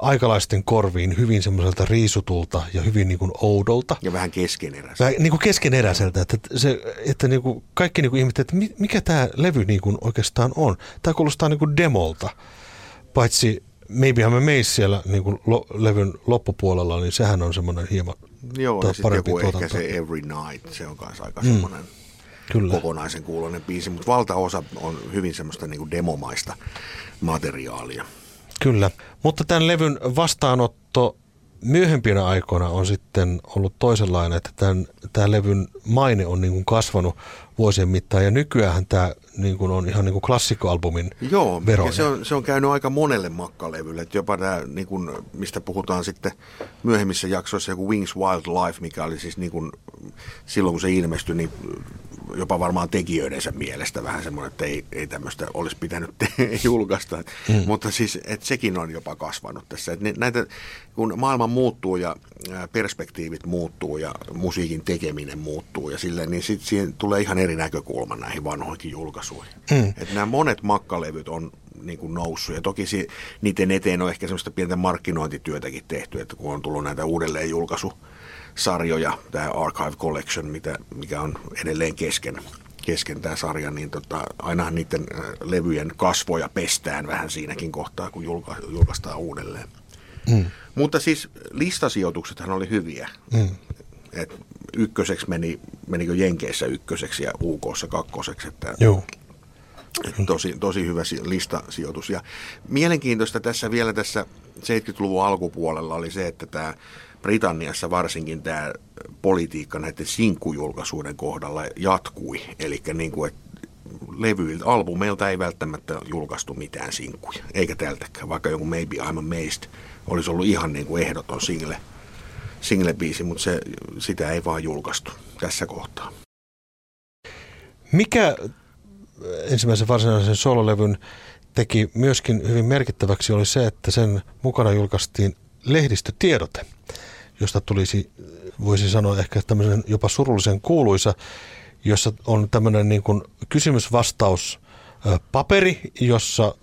aikalaisten 0.00 0.64
korviin 0.64 1.16
hyvin 1.18 1.42
semmoiselta 1.42 1.84
riisutulta 1.84 2.62
ja 2.74 2.82
hyvin 2.82 3.08
niin 3.08 3.18
kuin 3.18 3.30
oudolta. 3.40 3.96
Ja 4.02 4.12
vähän 4.12 4.30
keskeneräiseltä. 4.30 5.04
Vähän 5.04 5.22
niin 5.22 5.30
kuin 5.30 5.40
keskeneräiseltä, 5.40 6.20
että, 6.20 6.38
se, 6.56 6.80
että 7.06 7.28
niin 7.28 7.42
kuin 7.42 7.64
kaikki 7.74 8.02
niin 8.02 8.10
kuin 8.10 8.20
ihmettelevät, 8.20 8.64
että 8.64 8.82
mikä 8.82 9.00
tämä 9.00 9.28
levy 9.36 9.64
niin 9.64 9.80
kuin 9.80 9.98
oikeastaan 10.00 10.52
on. 10.56 10.76
Tämä 11.02 11.14
kuulostaa 11.14 11.48
niin 11.48 11.58
kuin 11.58 11.76
demolta, 11.76 12.30
paitsi 13.14 13.62
Maybe 13.88 14.22
I'm 14.22 14.34
Amazed 14.36 14.64
siellä 14.64 15.02
niin 15.04 15.22
kuin 15.22 15.38
lo, 15.46 15.66
levyn 15.74 16.14
loppupuolella, 16.26 17.00
niin 17.00 17.12
sehän 17.12 17.42
on 17.42 17.54
semmoinen 17.54 17.86
hieman 17.90 18.14
Joo, 18.58 18.82
ja 18.86 18.92
sitten 18.92 19.14
joku 19.14 19.30
tuotanto. 19.30 19.58
ehkä 19.64 19.68
se 19.68 19.96
Every 19.96 20.20
Night, 20.20 20.72
se 20.72 20.86
on 20.86 20.96
myös 21.06 21.20
aika 21.20 21.40
mm. 21.40 21.48
semmoinen 21.48 21.80
Kyllä. 22.52 22.74
kokonaisen 22.74 23.22
kuulonen 23.22 23.62
biisi, 23.62 23.90
mutta 23.90 24.06
valtaosa 24.06 24.62
on 24.76 24.98
hyvin 25.12 25.34
semmoista 25.34 25.66
niin 25.66 25.78
kuin 25.78 25.90
demomaista 25.90 26.56
materiaalia. 27.20 28.04
Kyllä, 28.60 28.90
mutta 29.22 29.44
tämän 29.44 29.66
levyn 29.66 29.98
vastaanotto 30.16 31.16
myöhempinä 31.64 32.26
aikoina 32.26 32.68
on 32.68 32.86
sitten 32.86 33.40
ollut 33.56 33.74
toisenlainen, 33.78 34.36
että 34.36 34.50
tämän, 34.56 34.86
tämän 35.12 35.30
levyn 35.30 35.68
maine 35.84 36.26
on 36.26 36.40
niin 36.40 36.52
kuin 36.52 36.64
kasvanut 36.64 37.16
vuosien 37.58 37.88
mittaan. 37.88 38.24
Ja 38.24 38.30
nykyään 38.30 38.86
tämä 38.86 39.12
niin 39.36 39.58
kuin 39.58 39.70
on 39.70 39.88
ihan 39.88 40.04
niin 40.04 40.12
kuin 40.12 40.22
klassikkoalbumin 40.22 41.10
Joo, 41.30 41.62
veroinen. 41.66 41.94
se 41.94 42.02
on, 42.02 42.24
se 42.24 42.34
on 42.34 42.42
käynyt 42.42 42.70
aika 42.70 42.90
monelle 42.90 43.28
makkalevylle, 43.28 44.02
että 44.02 44.18
jopa 44.18 44.38
tämä, 44.38 44.62
niin 44.66 44.86
kuin, 44.86 45.10
mistä 45.32 45.60
puhutaan 45.60 46.04
sitten 46.04 46.32
myöhemmissä 46.82 47.28
jaksoissa, 47.28 47.72
joku 47.72 47.88
Wings 47.90 48.16
Wildlife, 48.16 48.80
mikä 48.80 49.04
oli 49.04 49.18
siis 49.18 49.36
niin 49.36 49.50
kuin, 49.50 49.72
silloin 50.46 50.72
kun 50.72 50.80
se 50.80 50.92
ilmestyi, 50.92 51.34
niin 51.34 51.50
jopa 52.36 52.58
varmaan 52.58 52.88
tekijöidensä 52.88 53.50
mielestä 53.50 54.02
vähän 54.02 54.22
semmoinen, 54.22 54.50
että 54.50 54.64
ei, 54.64 54.84
ei 54.92 55.06
tämmöistä 55.06 55.46
olisi 55.54 55.76
pitänyt 55.80 56.10
te- 56.18 56.50
julkaista. 56.64 57.16
Mm. 57.48 57.62
Mutta 57.66 57.90
siis, 57.90 58.18
että 58.24 58.46
sekin 58.46 58.78
on 58.78 58.90
jopa 58.90 59.16
kasvanut 59.16 59.68
tässä. 59.68 59.92
Että 59.92 60.12
näitä, 60.16 60.46
kun 60.94 61.14
maailma 61.16 61.46
muuttuu 61.46 61.96
ja 61.96 62.16
perspektiivit 62.72 63.46
muuttuu 63.46 63.98
ja 63.98 64.14
musiikin 64.34 64.84
tekeminen 64.84 65.38
muuttuu 65.38 65.90
ja 65.90 65.98
silleen, 65.98 66.30
niin 66.30 66.42
sitten 66.42 66.68
siihen 66.68 66.92
tulee 66.92 67.20
ihan 67.20 67.38
eri 67.38 67.56
näkökulma 67.56 68.16
näihin 68.16 68.44
vanhoihin 68.44 68.90
julkaisuihin. 68.90 69.54
Mm. 69.70 69.88
Että 69.88 70.14
nämä 70.14 70.26
monet 70.26 70.62
makkalevyt 70.62 71.28
on 71.28 71.52
niin 71.82 71.98
kuin 71.98 72.14
noussut. 72.14 72.54
Ja 72.54 72.62
toki 72.62 72.86
si, 72.86 73.06
niiden 73.40 73.70
eteen 73.70 74.02
on 74.02 74.10
ehkä 74.10 74.26
semmoista 74.26 74.50
pientä 74.50 74.76
markkinointityötäkin 74.76 75.84
tehty, 75.88 76.20
että 76.20 76.36
kun 76.36 76.54
on 76.54 76.62
tullut 76.62 76.84
näitä 76.84 77.04
uudelleen 77.04 77.50
julkaisu 77.50 77.92
sarjoja, 78.54 79.18
tämä 79.30 79.50
Archive 79.50 79.96
Collection, 79.96 80.46
mitä, 80.46 80.76
mikä 80.94 81.20
on 81.20 81.34
edelleen 81.62 81.94
kesken, 81.94 82.36
kesken 82.82 83.20
tämä 83.20 83.36
sarja, 83.36 83.70
niin 83.70 83.90
tota, 83.90 84.24
ainahan 84.38 84.74
niiden 84.74 85.06
äh, 85.14 85.24
levyjen 85.40 85.92
kasvoja 85.96 86.48
pestään 86.48 87.06
vähän 87.06 87.30
siinäkin 87.30 87.72
kohtaa, 87.72 88.10
kun 88.10 88.24
julka, 88.24 88.56
julkaistaan 88.68 89.18
uudelleen. 89.18 89.68
Mm. 90.30 90.44
Mutta 90.74 91.00
siis 91.00 91.28
listasijoituksethan 91.50 92.50
oli 92.50 92.70
hyviä. 92.70 93.08
Mm. 93.32 93.48
Et 94.12 94.36
ykköseksi 94.76 95.28
meni, 95.28 95.60
menikö 95.86 96.14
Jenkeissä 96.14 96.66
ykköseksi 96.66 97.22
ja 97.22 97.32
UKssa 97.42 97.86
kakkoseksi. 97.86 98.48
Että 98.48 98.74
Joo. 98.80 99.04
Tosi, 100.26 100.56
tosi 100.60 100.86
hyvä 100.86 101.02
listasijoitus. 101.22 102.10
Ja 102.10 102.22
mielenkiintoista 102.68 103.40
tässä 103.40 103.70
vielä 103.70 103.92
tässä 103.92 104.26
70-luvun 104.58 105.24
alkupuolella 105.24 105.94
oli 105.94 106.10
se, 106.10 106.26
että 106.26 106.46
tämä 106.46 106.74
Britanniassa 107.22 107.90
varsinkin 107.90 108.42
tämä 108.42 108.72
politiikka 109.22 109.78
näiden 109.78 110.06
sinkkujulkaisuuden 110.06 111.16
kohdalla 111.16 111.64
jatkui. 111.76 112.40
Eli 112.58 112.82
niin 112.94 113.12
kuin, 113.12 113.28
että 113.28 113.68
levyiltä, 114.18 114.64
albumeilta 114.64 115.30
ei 115.30 115.38
välttämättä 115.38 116.00
julkaistu 116.04 116.54
mitään 116.54 116.92
sinkkuja, 116.92 117.44
eikä 117.54 117.76
tältäkään, 117.76 118.28
vaikka 118.28 118.50
joku 118.50 118.64
Maybe 118.64 118.96
I'm 118.96 119.18
Amazed 119.18 119.62
olisi 120.06 120.30
ollut 120.30 120.46
ihan 120.46 120.72
niin 120.72 120.86
kuin 120.86 121.02
ehdoton 121.02 121.40
single, 121.40 121.80
single-biisi, 122.60 123.24
mutta 123.24 123.42
se, 123.42 123.60
sitä 123.98 124.30
ei 124.30 124.44
vaan 124.44 124.62
julkaistu 124.62 125.12
tässä 125.40 125.66
kohtaa. 125.66 126.12
Mikä 127.92 128.36
ensimmäisen 129.50 129.88
varsinaisen 129.88 130.36
sololevyn 130.36 130.98
teki 131.54 131.90
myöskin 131.94 132.48
hyvin 132.48 132.64
merkittäväksi 132.64 133.32
oli 133.32 133.46
se, 133.46 133.66
että 133.66 133.90
sen 133.90 134.22
mukana 134.42 134.72
julkaistiin 134.72 135.36
lehdistötiedote– 135.64 136.66
josta 137.40 137.60
tulisi, 137.60 138.10
voisi 138.64 138.90
sanoa 138.90 139.18
ehkä 139.18 139.40
tämmöisen 139.46 139.84
jopa 139.86 140.08
surullisen 140.08 140.60
kuuluisa, 140.60 141.14
jossa 141.84 142.12
on 142.26 142.50
tämmöinen 142.50 142.88
niin 142.88 143.02
kuin 143.02 143.22
kysymysvastaus 143.48 144.60
paperi, 145.32 145.80
jossa 146.00 146.54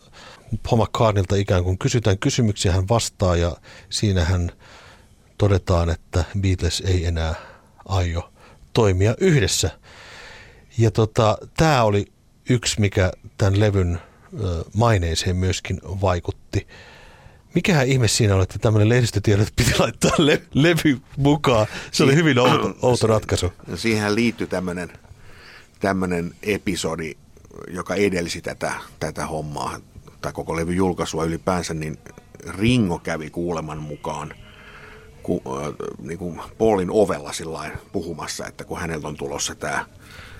Paul 0.69 0.83
McCartneylta 0.83 1.35
ikään 1.35 1.63
kuin 1.63 1.77
kysytään 1.77 2.19
kysymyksiä, 2.19 2.71
hän 2.71 2.89
vastaa 2.89 3.35
ja 3.35 3.57
siinä 3.89 4.25
hän 4.25 4.51
todetaan, 5.37 5.89
että 5.89 6.23
Beatles 6.39 6.83
ei 6.85 7.05
enää 7.05 7.35
aio 7.85 8.31
toimia 8.73 9.15
yhdessä. 9.19 9.69
Ja 10.77 10.91
tota, 10.91 11.37
tämä 11.57 11.83
oli 11.83 12.05
yksi, 12.49 12.79
mikä 12.79 13.11
tämän 13.37 13.59
levyn 13.59 13.99
maineeseen 14.73 15.35
myöskin 15.35 15.79
vaikutti. 15.83 16.67
Mikähän 17.57 17.87
ihme 17.87 18.07
siinä 18.07 18.35
oli, 18.35 18.43
että 18.43 18.59
tämmöinen 18.59 18.89
lehdistötiedot 18.89 19.47
piti 19.55 19.71
laittaa 19.79 20.11
le- 20.17 20.41
levy 20.53 21.01
mukaan. 21.17 21.67
Se 21.91 22.03
oli 22.03 22.15
hyvin 22.15 22.39
outo, 22.39 22.75
outo 22.81 23.07
ratkaisu. 23.07 23.53
Siihen 23.75 24.15
liittyi 24.15 24.47
tämmöinen, 24.47 24.89
tämmöinen 25.79 26.31
episodi, 26.43 27.13
joka 27.67 27.95
edelsi 27.95 28.41
tätä, 28.41 28.73
tätä 28.99 29.25
hommaa, 29.25 29.79
tai 30.21 30.33
koko 30.33 30.55
levy 30.55 30.73
julkaisua 30.73 31.25
ylipäänsä, 31.25 31.73
niin 31.73 31.97
Ringo 32.49 32.99
kävi 32.99 33.29
kuuleman 33.29 33.81
mukaan 33.81 34.33
ku, 35.23 35.41
äh, 35.47 35.73
niin 36.01 36.19
kuin 36.19 36.41
Paulin 36.57 36.91
ovella 36.91 37.31
puhumassa, 37.91 38.47
että 38.47 38.63
kun 38.63 38.79
häneltä 38.79 39.07
on 39.07 39.15
tulossa 39.15 39.55
tämä 39.55 39.85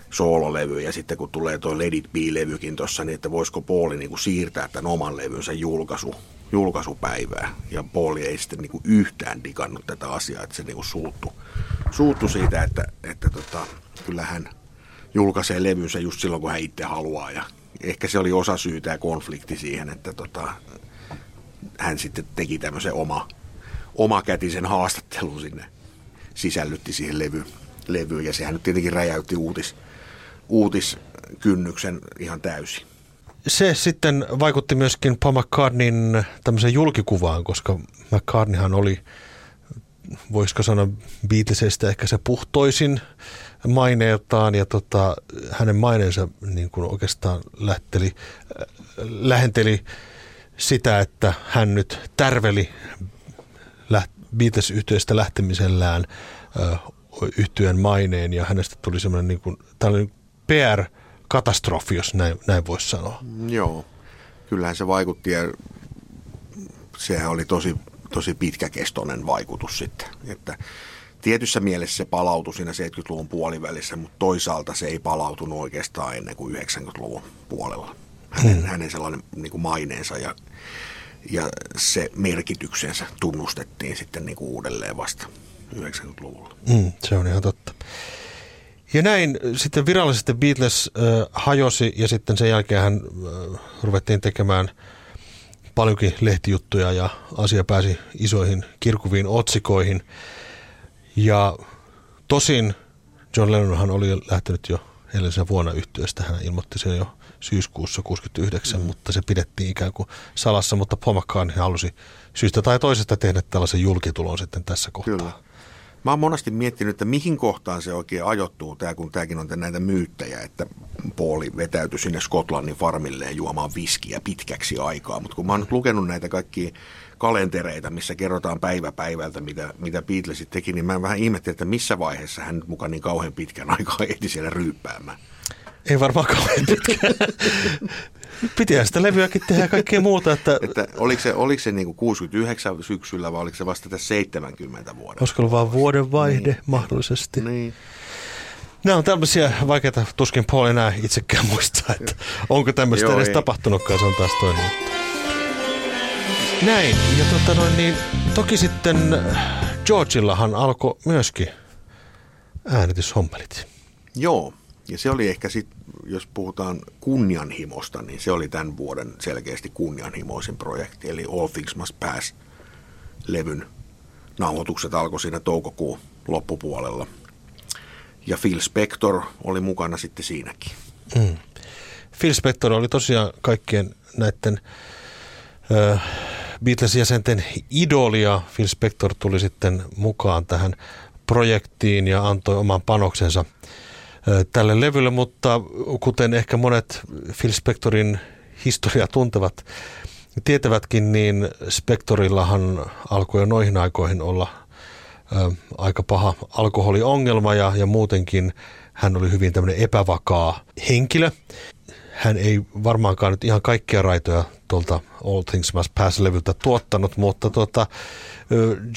soololevy 0.09 0.81
ja 0.81 0.91
sitten 0.91 1.17
kun 1.17 1.29
tulee 1.29 1.57
tuo 1.57 1.77
Let 1.77 1.93
It 1.93 2.09
Be-levykin 2.13 2.75
tuossa, 2.75 3.03
niin 3.03 3.15
että 3.15 3.31
voisiko 3.31 3.61
Pauli 3.61 3.97
niin 3.97 4.09
kuin 4.09 4.19
siirtää 4.19 4.69
tämän 4.71 4.91
oman 4.91 5.17
levynsä 5.17 5.53
julkaisu, 5.53 6.15
julkaisupäivää. 6.51 7.55
Ja 7.71 7.83
Pauli 7.83 8.27
ei 8.27 8.37
sitten 8.37 8.59
niin 8.59 8.71
kuin 8.71 8.83
yhtään 8.85 9.43
digannut 9.43 9.85
tätä 9.87 10.11
asiaa, 10.11 10.43
että 10.43 10.55
se 10.55 10.63
niin 10.63 10.75
kuin 10.75 10.85
suuttu, 10.85 11.33
suuttu 11.91 12.27
siitä, 12.27 12.63
että, 12.63 12.83
että 13.03 13.29
tota, 13.29 13.67
kyllä 14.05 14.21
hän 14.21 14.49
julkaisee 15.13 15.63
levynsä 15.63 15.99
just 15.99 16.19
silloin, 16.19 16.41
kun 16.41 16.51
hän 16.51 16.59
itse 16.59 16.83
haluaa. 16.83 17.31
Ja 17.31 17.43
ehkä 17.83 18.07
se 18.07 18.19
oli 18.19 18.31
osa 18.31 18.57
syytä 18.57 18.89
ja 18.89 18.97
konflikti 18.97 19.57
siihen, 19.57 19.89
että 19.89 20.13
tota, 20.13 20.53
hän 21.77 21.99
sitten 21.99 22.25
teki 22.35 22.59
tämmöisen 22.59 22.93
oma, 22.93 23.27
omakätisen 23.95 24.65
haastattelun 24.65 25.41
sinne, 25.41 25.65
sisällytti 26.35 26.93
siihen 26.93 27.19
levy, 27.19 27.43
levyyn 27.87 28.25
ja 28.25 28.33
sehän 28.33 28.53
nyt 28.53 28.63
tietenkin 28.63 28.93
räjäytti 28.93 29.35
uutis, 29.35 29.75
uutiskynnyksen 30.49 31.99
ihan 32.19 32.41
täysin. 32.41 32.87
Se 33.47 33.73
sitten 33.73 34.25
vaikutti 34.39 34.75
myöskin 34.75 35.17
Paul 35.23 35.33
McCartneyn 35.33 36.25
tämmöiseen 36.43 36.73
julkikuvaan, 36.73 37.43
koska 37.43 37.79
McCartneyhan 38.11 38.73
oli, 38.73 38.99
voisiko 40.31 40.63
sanoa 40.63 40.87
Beatlesista 41.27 41.89
ehkä 41.89 42.07
se 42.07 42.17
puhtoisin 42.23 43.01
maineeltaan 43.67 44.55
ja 44.55 44.65
tota, 44.65 45.15
hänen 45.51 45.75
maineensa 45.75 46.27
niin 46.41 46.69
kuin 46.69 46.91
oikeastaan 46.91 47.41
lähteli, 47.59 48.15
lähenteli 49.01 49.83
sitä, 50.57 50.99
että 50.99 51.33
hän 51.47 51.75
nyt 51.75 52.11
tärveli 52.17 52.69
Beatles-yhtiöstä 54.37 55.15
lähtemisellään 55.15 56.03
yhtyön 57.37 57.79
maineen 57.79 58.33
ja 58.33 58.45
hänestä 58.45 58.75
tuli 58.81 58.99
semmoinen 58.99 59.27
niin 59.27 59.39
kuin, 59.39 59.57
tällainen 59.79 60.11
PR-katastrofi, 61.27 61.95
jos 61.95 62.13
näin, 62.13 62.39
näin 62.47 62.67
voisi 62.67 62.89
sanoa. 62.89 63.19
Joo, 63.47 63.85
kyllähän 64.49 64.75
se 64.75 64.87
vaikutti 64.87 65.31
ja 65.31 65.39
sehän 66.97 67.29
oli 67.29 67.45
tosi, 67.45 67.75
tosi 68.13 68.33
pitkäkestoinen 68.33 69.25
vaikutus 69.25 69.77
sitten, 69.77 70.07
että 70.27 70.57
tietyssä 71.21 71.59
mielessä 71.59 71.97
se 71.97 72.05
palautui 72.05 72.53
siinä 72.53 72.71
70-luvun 72.71 73.27
puolivälissä, 73.27 73.95
mutta 73.95 74.15
toisaalta 74.19 74.73
se 74.73 74.87
ei 74.87 74.99
palautunut 74.99 75.59
oikeastaan 75.59 76.17
ennen 76.17 76.35
kuin 76.35 76.55
90-luvun 76.55 77.21
puolella. 77.49 77.95
Hänen, 78.29 78.57
hmm. 78.57 78.65
hänen 78.65 78.91
sellainen 78.91 79.23
niin 79.35 79.51
kuin 79.51 79.61
maineensa 79.61 80.17
ja, 80.17 80.35
ja 81.31 81.49
se 81.77 82.11
merkityksensä 82.15 83.05
tunnustettiin 83.19 83.97
sitten 83.97 84.25
niin 84.25 84.35
kuin 84.35 84.49
uudelleen 84.49 84.97
vasta 84.97 85.27
90-luvulla. 85.75 86.55
Mm, 86.69 86.91
se 87.03 87.17
on 87.17 87.27
ihan 87.27 87.41
totta. 87.41 87.73
Ja 88.93 89.01
näin 89.01 89.39
sitten 89.55 89.85
virallisesti 89.85 90.33
Beatles 90.33 90.91
äh, 90.97 91.27
hajosi 91.31 91.93
ja 91.97 92.07
sitten 92.07 92.37
sen 92.37 92.49
jälkeen 92.49 92.81
hän 92.81 92.93
äh, 92.93 93.59
ruvettiin 93.83 94.21
tekemään 94.21 94.69
paljonkin 95.75 96.15
lehtijuttuja 96.21 96.91
ja 96.91 97.09
asia 97.37 97.63
pääsi 97.63 97.99
isoihin 98.19 98.65
kirkuviin 98.79 99.27
otsikoihin. 99.27 100.03
Ja 101.15 101.57
tosin 102.27 102.73
John 103.37 103.51
Lennonhan 103.51 103.91
oli 103.91 104.21
lähtenyt 104.31 104.69
jo 104.69 104.79
edellisen 105.13 105.47
vuonna 105.47 105.71
yhtiöstä. 105.71 106.23
Hän 106.23 106.41
ilmoitti 106.41 106.79
sen 106.79 106.97
jo 106.97 107.17
syyskuussa 107.39 108.01
69, 108.01 108.79
mm. 108.79 108.85
mutta 108.85 109.11
se 109.11 109.21
pidettiin 109.27 109.69
ikään 109.69 109.93
kuin 109.93 110.09
salassa, 110.35 110.75
mutta 110.75 111.13
McCartney 111.13 111.57
halusi 111.57 111.95
syystä 112.33 112.61
tai 112.61 112.79
toisesta 112.79 113.17
tehdä 113.17 113.41
tällaisen 113.49 113.81
julkitulon 113.81 114.37
sitten 114.37 114.63
tässä 114.63 114.89
kohtaa. 114.93 115.17
Kyllä. 115.17 115.46
Mä 116.03 116.11
oon 116.11 116.19
monesti 116.19 116.51
miettinyt, 116.51 116.91
että 116.91 117.05
mihin 117.05 117.37
kohtaan 117.37 117.81
se 117.81 117.93
oikein 117.93 118.25
ajoittuu, 118.25 118.75
tää, 118.75 118.95
kun 118.95 119.11
tämäkin 119.11 119.37
on 119.37 119.47
näitä 119.55 119.79
myyttejä, 119.79 120.39
että 120.39 120.65
Pauli 121.15 121.51
vetäytyi 121.57 121.99
sinne 121.99 122.21
Skotlannin 122.21 122.75
farmilleen 122.75 123.35
juomaan 123.35 123.71
viskiä 123.75 124.21
pitkäksi 124.23 124.77
aikaa. 124.77 125.19
Mutta 125.19 125.35
kun 125.35 125.45
mä 125.45 125.53
oon 125.53 125.59
nyt 125.59 125.71
lukenut 125.71 126.07
näitä 126.07 126.29
kaikkia 126.29 126.69
kalentereita, 127.17 127.89
missä 127.89 128.15
kerrotaan 128.15 128.59
päivä 128.59 128.91
päivältä, 128.91 129.41
mitä, 129.41 129.73
mitä 129.77 130.01
Beatlesit 130.01 130.49
teki, 130.49 130.73
niin 130.73 130.85
mä 130.85 131.01
vähän 131.01 131.17
ihmettelin, 131.17 131.53
että 131.53 131.65
missä 131.65 131.99
vaiheessa 131.99 132.41
hän 132.41 132.55
nyt 132.55 132.67
mukaan 132.67 132.91
niin 132.91 133.01
kauhean 133.01 133.33
pitkän 133.33 133.69
aikaa 133.69 133.97
ehti 134.09 134.29
siellä 134.29 134.49
ryyppäämään. 134.49 135.17
Ei 135.89 135.99
varmaan 135.99 136.25
kauhean 136.25 136.65
pitkään. 136.65 137.13
Pitihän 138.57 138.87
sitä 138.87 139.03
levyäkin 139.03 139.41
tehdä 139.47 139.61
ja 139.61 139.67
kaikkea 139.67 140.01
muuta. 140.01 140.31
Että... 140.31 140.59
että 140.61 140.87
oliko 140.97 141.21
se, 141.21 141.33
oliko 141.33 141.61
se 141.61 141.71
niin 141.71 141.85
kuin 141.85 141.95
69 141.95 142.83
syksyllä 142.83 143.31
vai 143.31 143.41
oliko 143.41 143.57
se 143.57 143.65
vasta 143.65 143.89
tässä 143.89 144.07
70 144.07 144.97
vuoden? 144.97 145.21
Olisiko 145.23 145.41
ollut 145.41 145.51
vaan 145.51 145.71
vuoden 145.71 146.11
vaihde 146.11 146.51
niin. 146.51 146.61
mahdollisesti? 146.65 147.41
Niin. 147.41 147.73
Nämä 148.83 148.97
on 148.97 149.03
tämmöisiä 149.03 149.51
vaikeita, 149.67 150.05
tuskin 150.15 150.45
Paul 150.51 150.65
enää 150.65 150.93
itsekään 151.03 151.45
muistaa, 151.45 151.95
että 152.01 152.15
onko 152.49 152.73
tämmöistä 152.73 153.07
Joo, 153.07 153.17
edes 153.17 153.27
ei. 153.27 153.33
tapahtunutkaan, 153.33 153.99
se 153.99 154.05
on 154.05 154.13
taas 154.17 154.31
toinen 154.39 154.71
Näin, 156.61 156.95
ja 157.17 157.25
tota 157.31 157.53
noin, 157.59 157.77
niin, 157.77 157.95
toki 158.33 158.57
sitten 158.57 158.97
Georgillahan 159.85 160.55
alkoi 160.55 160.95
myöskin 161.05 161.47
äänityshommelit. 162.65 163.67
Joo, 164.15 164.53
ja 164.87 164.97
se 164.97 165.09
oli 165.09 165.27
ehkä 165.27 165.49
sitten, 165.49 165.79
jos 166.05 166.27
puhutaan 166.33 166.79
kunnianhimosta, 166.99 168.01
niin 168.01 168.19
se 168.19 168.31
oli 168.31 168.47
tämän 168.47 168.77
vuoden 168.77 169.13
selkeästi 169.19 169.69
kunnianhimoisin 169.69 170.57
projekti, 170.57 171.09
eli 171.09 171.25
All 171.31 171.47
Things 171.47 171.75
Must 171.75 171.95
Pass 171.99 172.35
levyn 173.27 173.65
nauhoitukset 174.39 174.93
alkoi 174.93 175.19
siinä 175.19 175.39
toukokuun 175.39 175.99
loppupuolella. 176.27 177.07
Ja 178.27 178.37
Phil 178.41 178.59
Spector 178.59 179.21
oli 179.43 179.59
mukana 179.59 179.97
sitten 179.97 180.25
siinäkin. 180.25 180.71
Mm. 181.15 181.37
Phil 182.19 182.33
Spector 182.33 182.73
oli 182.73 182.87
tosiaan 182.87 183.33
kaikkien 183.41 183.95
näiden 184.17 184.61
äh, 185.71 186.01
Beatles-jäsenten 186.63 187.43
idolia. 187.71 188.41
Phil 188.55 188.67
Spector 188.67 189.15
tuli 189.19 189.39
sitten 189.39 189.83
mukaan 189.95 190.45
tähän 190.45 190.73
projektiin 191.27 192.07
ja 192.07 192.27
antoi 192.27 192.57
oman 192.57 192.81
panoksensa– 192.81 193.45
tälle 194.53 194.81
levylle, 194.81 195.09
mutta 195.09 195.61
kuten 195.99 196.33
ehkä 196.33 196.57
monet 196.57 197.01
Phil 197.41 197.51
Spectorin 197.51 198.19
historia 198.65 199.07
tuntevat, 199.07 199.65
tietävätkin, 200.43 201.11
niin 201.11 201.49
Spectorillahan 201.69 202.85
alkoi 203.09 203.41
jo 203.41 203.45
noihin 203.45 203.77
aikoihin 203.77 204.21
olla 204.21 204.47
ö, 205.35 205.51
aika 205.77 206.03
paha 206.03 206.33
alkoholiongelma 206.49 207.55
ja, 207.55 207.73
ja 207.75 207.85
muutenkin 207.85 208.53
hän 208.93 209.17
oli 209.17 209.31
hyvin 209.31 209.53
tämmöinen 209.53 209.81
epävakaa 209.81 210.59
henkilö. 210.89 211.31
Hän 212.13 212.37
ei 212.37 212.61
varmaankaan 212.83 213.33
nyt 213.33 213.43
ihan 213.43 213.61
kaikkia 213.61 214.01
raitoja 214.01 214.43
tuolta 214.67 214.99
All 215.25 215.41
Things 215.41 215.73
Must 215.73 215.91
Pass-levyltä 215.95 216.53
tuottanut, 216.63 217.17
mutta 217.17 217.49
tuota, 217.49 217.87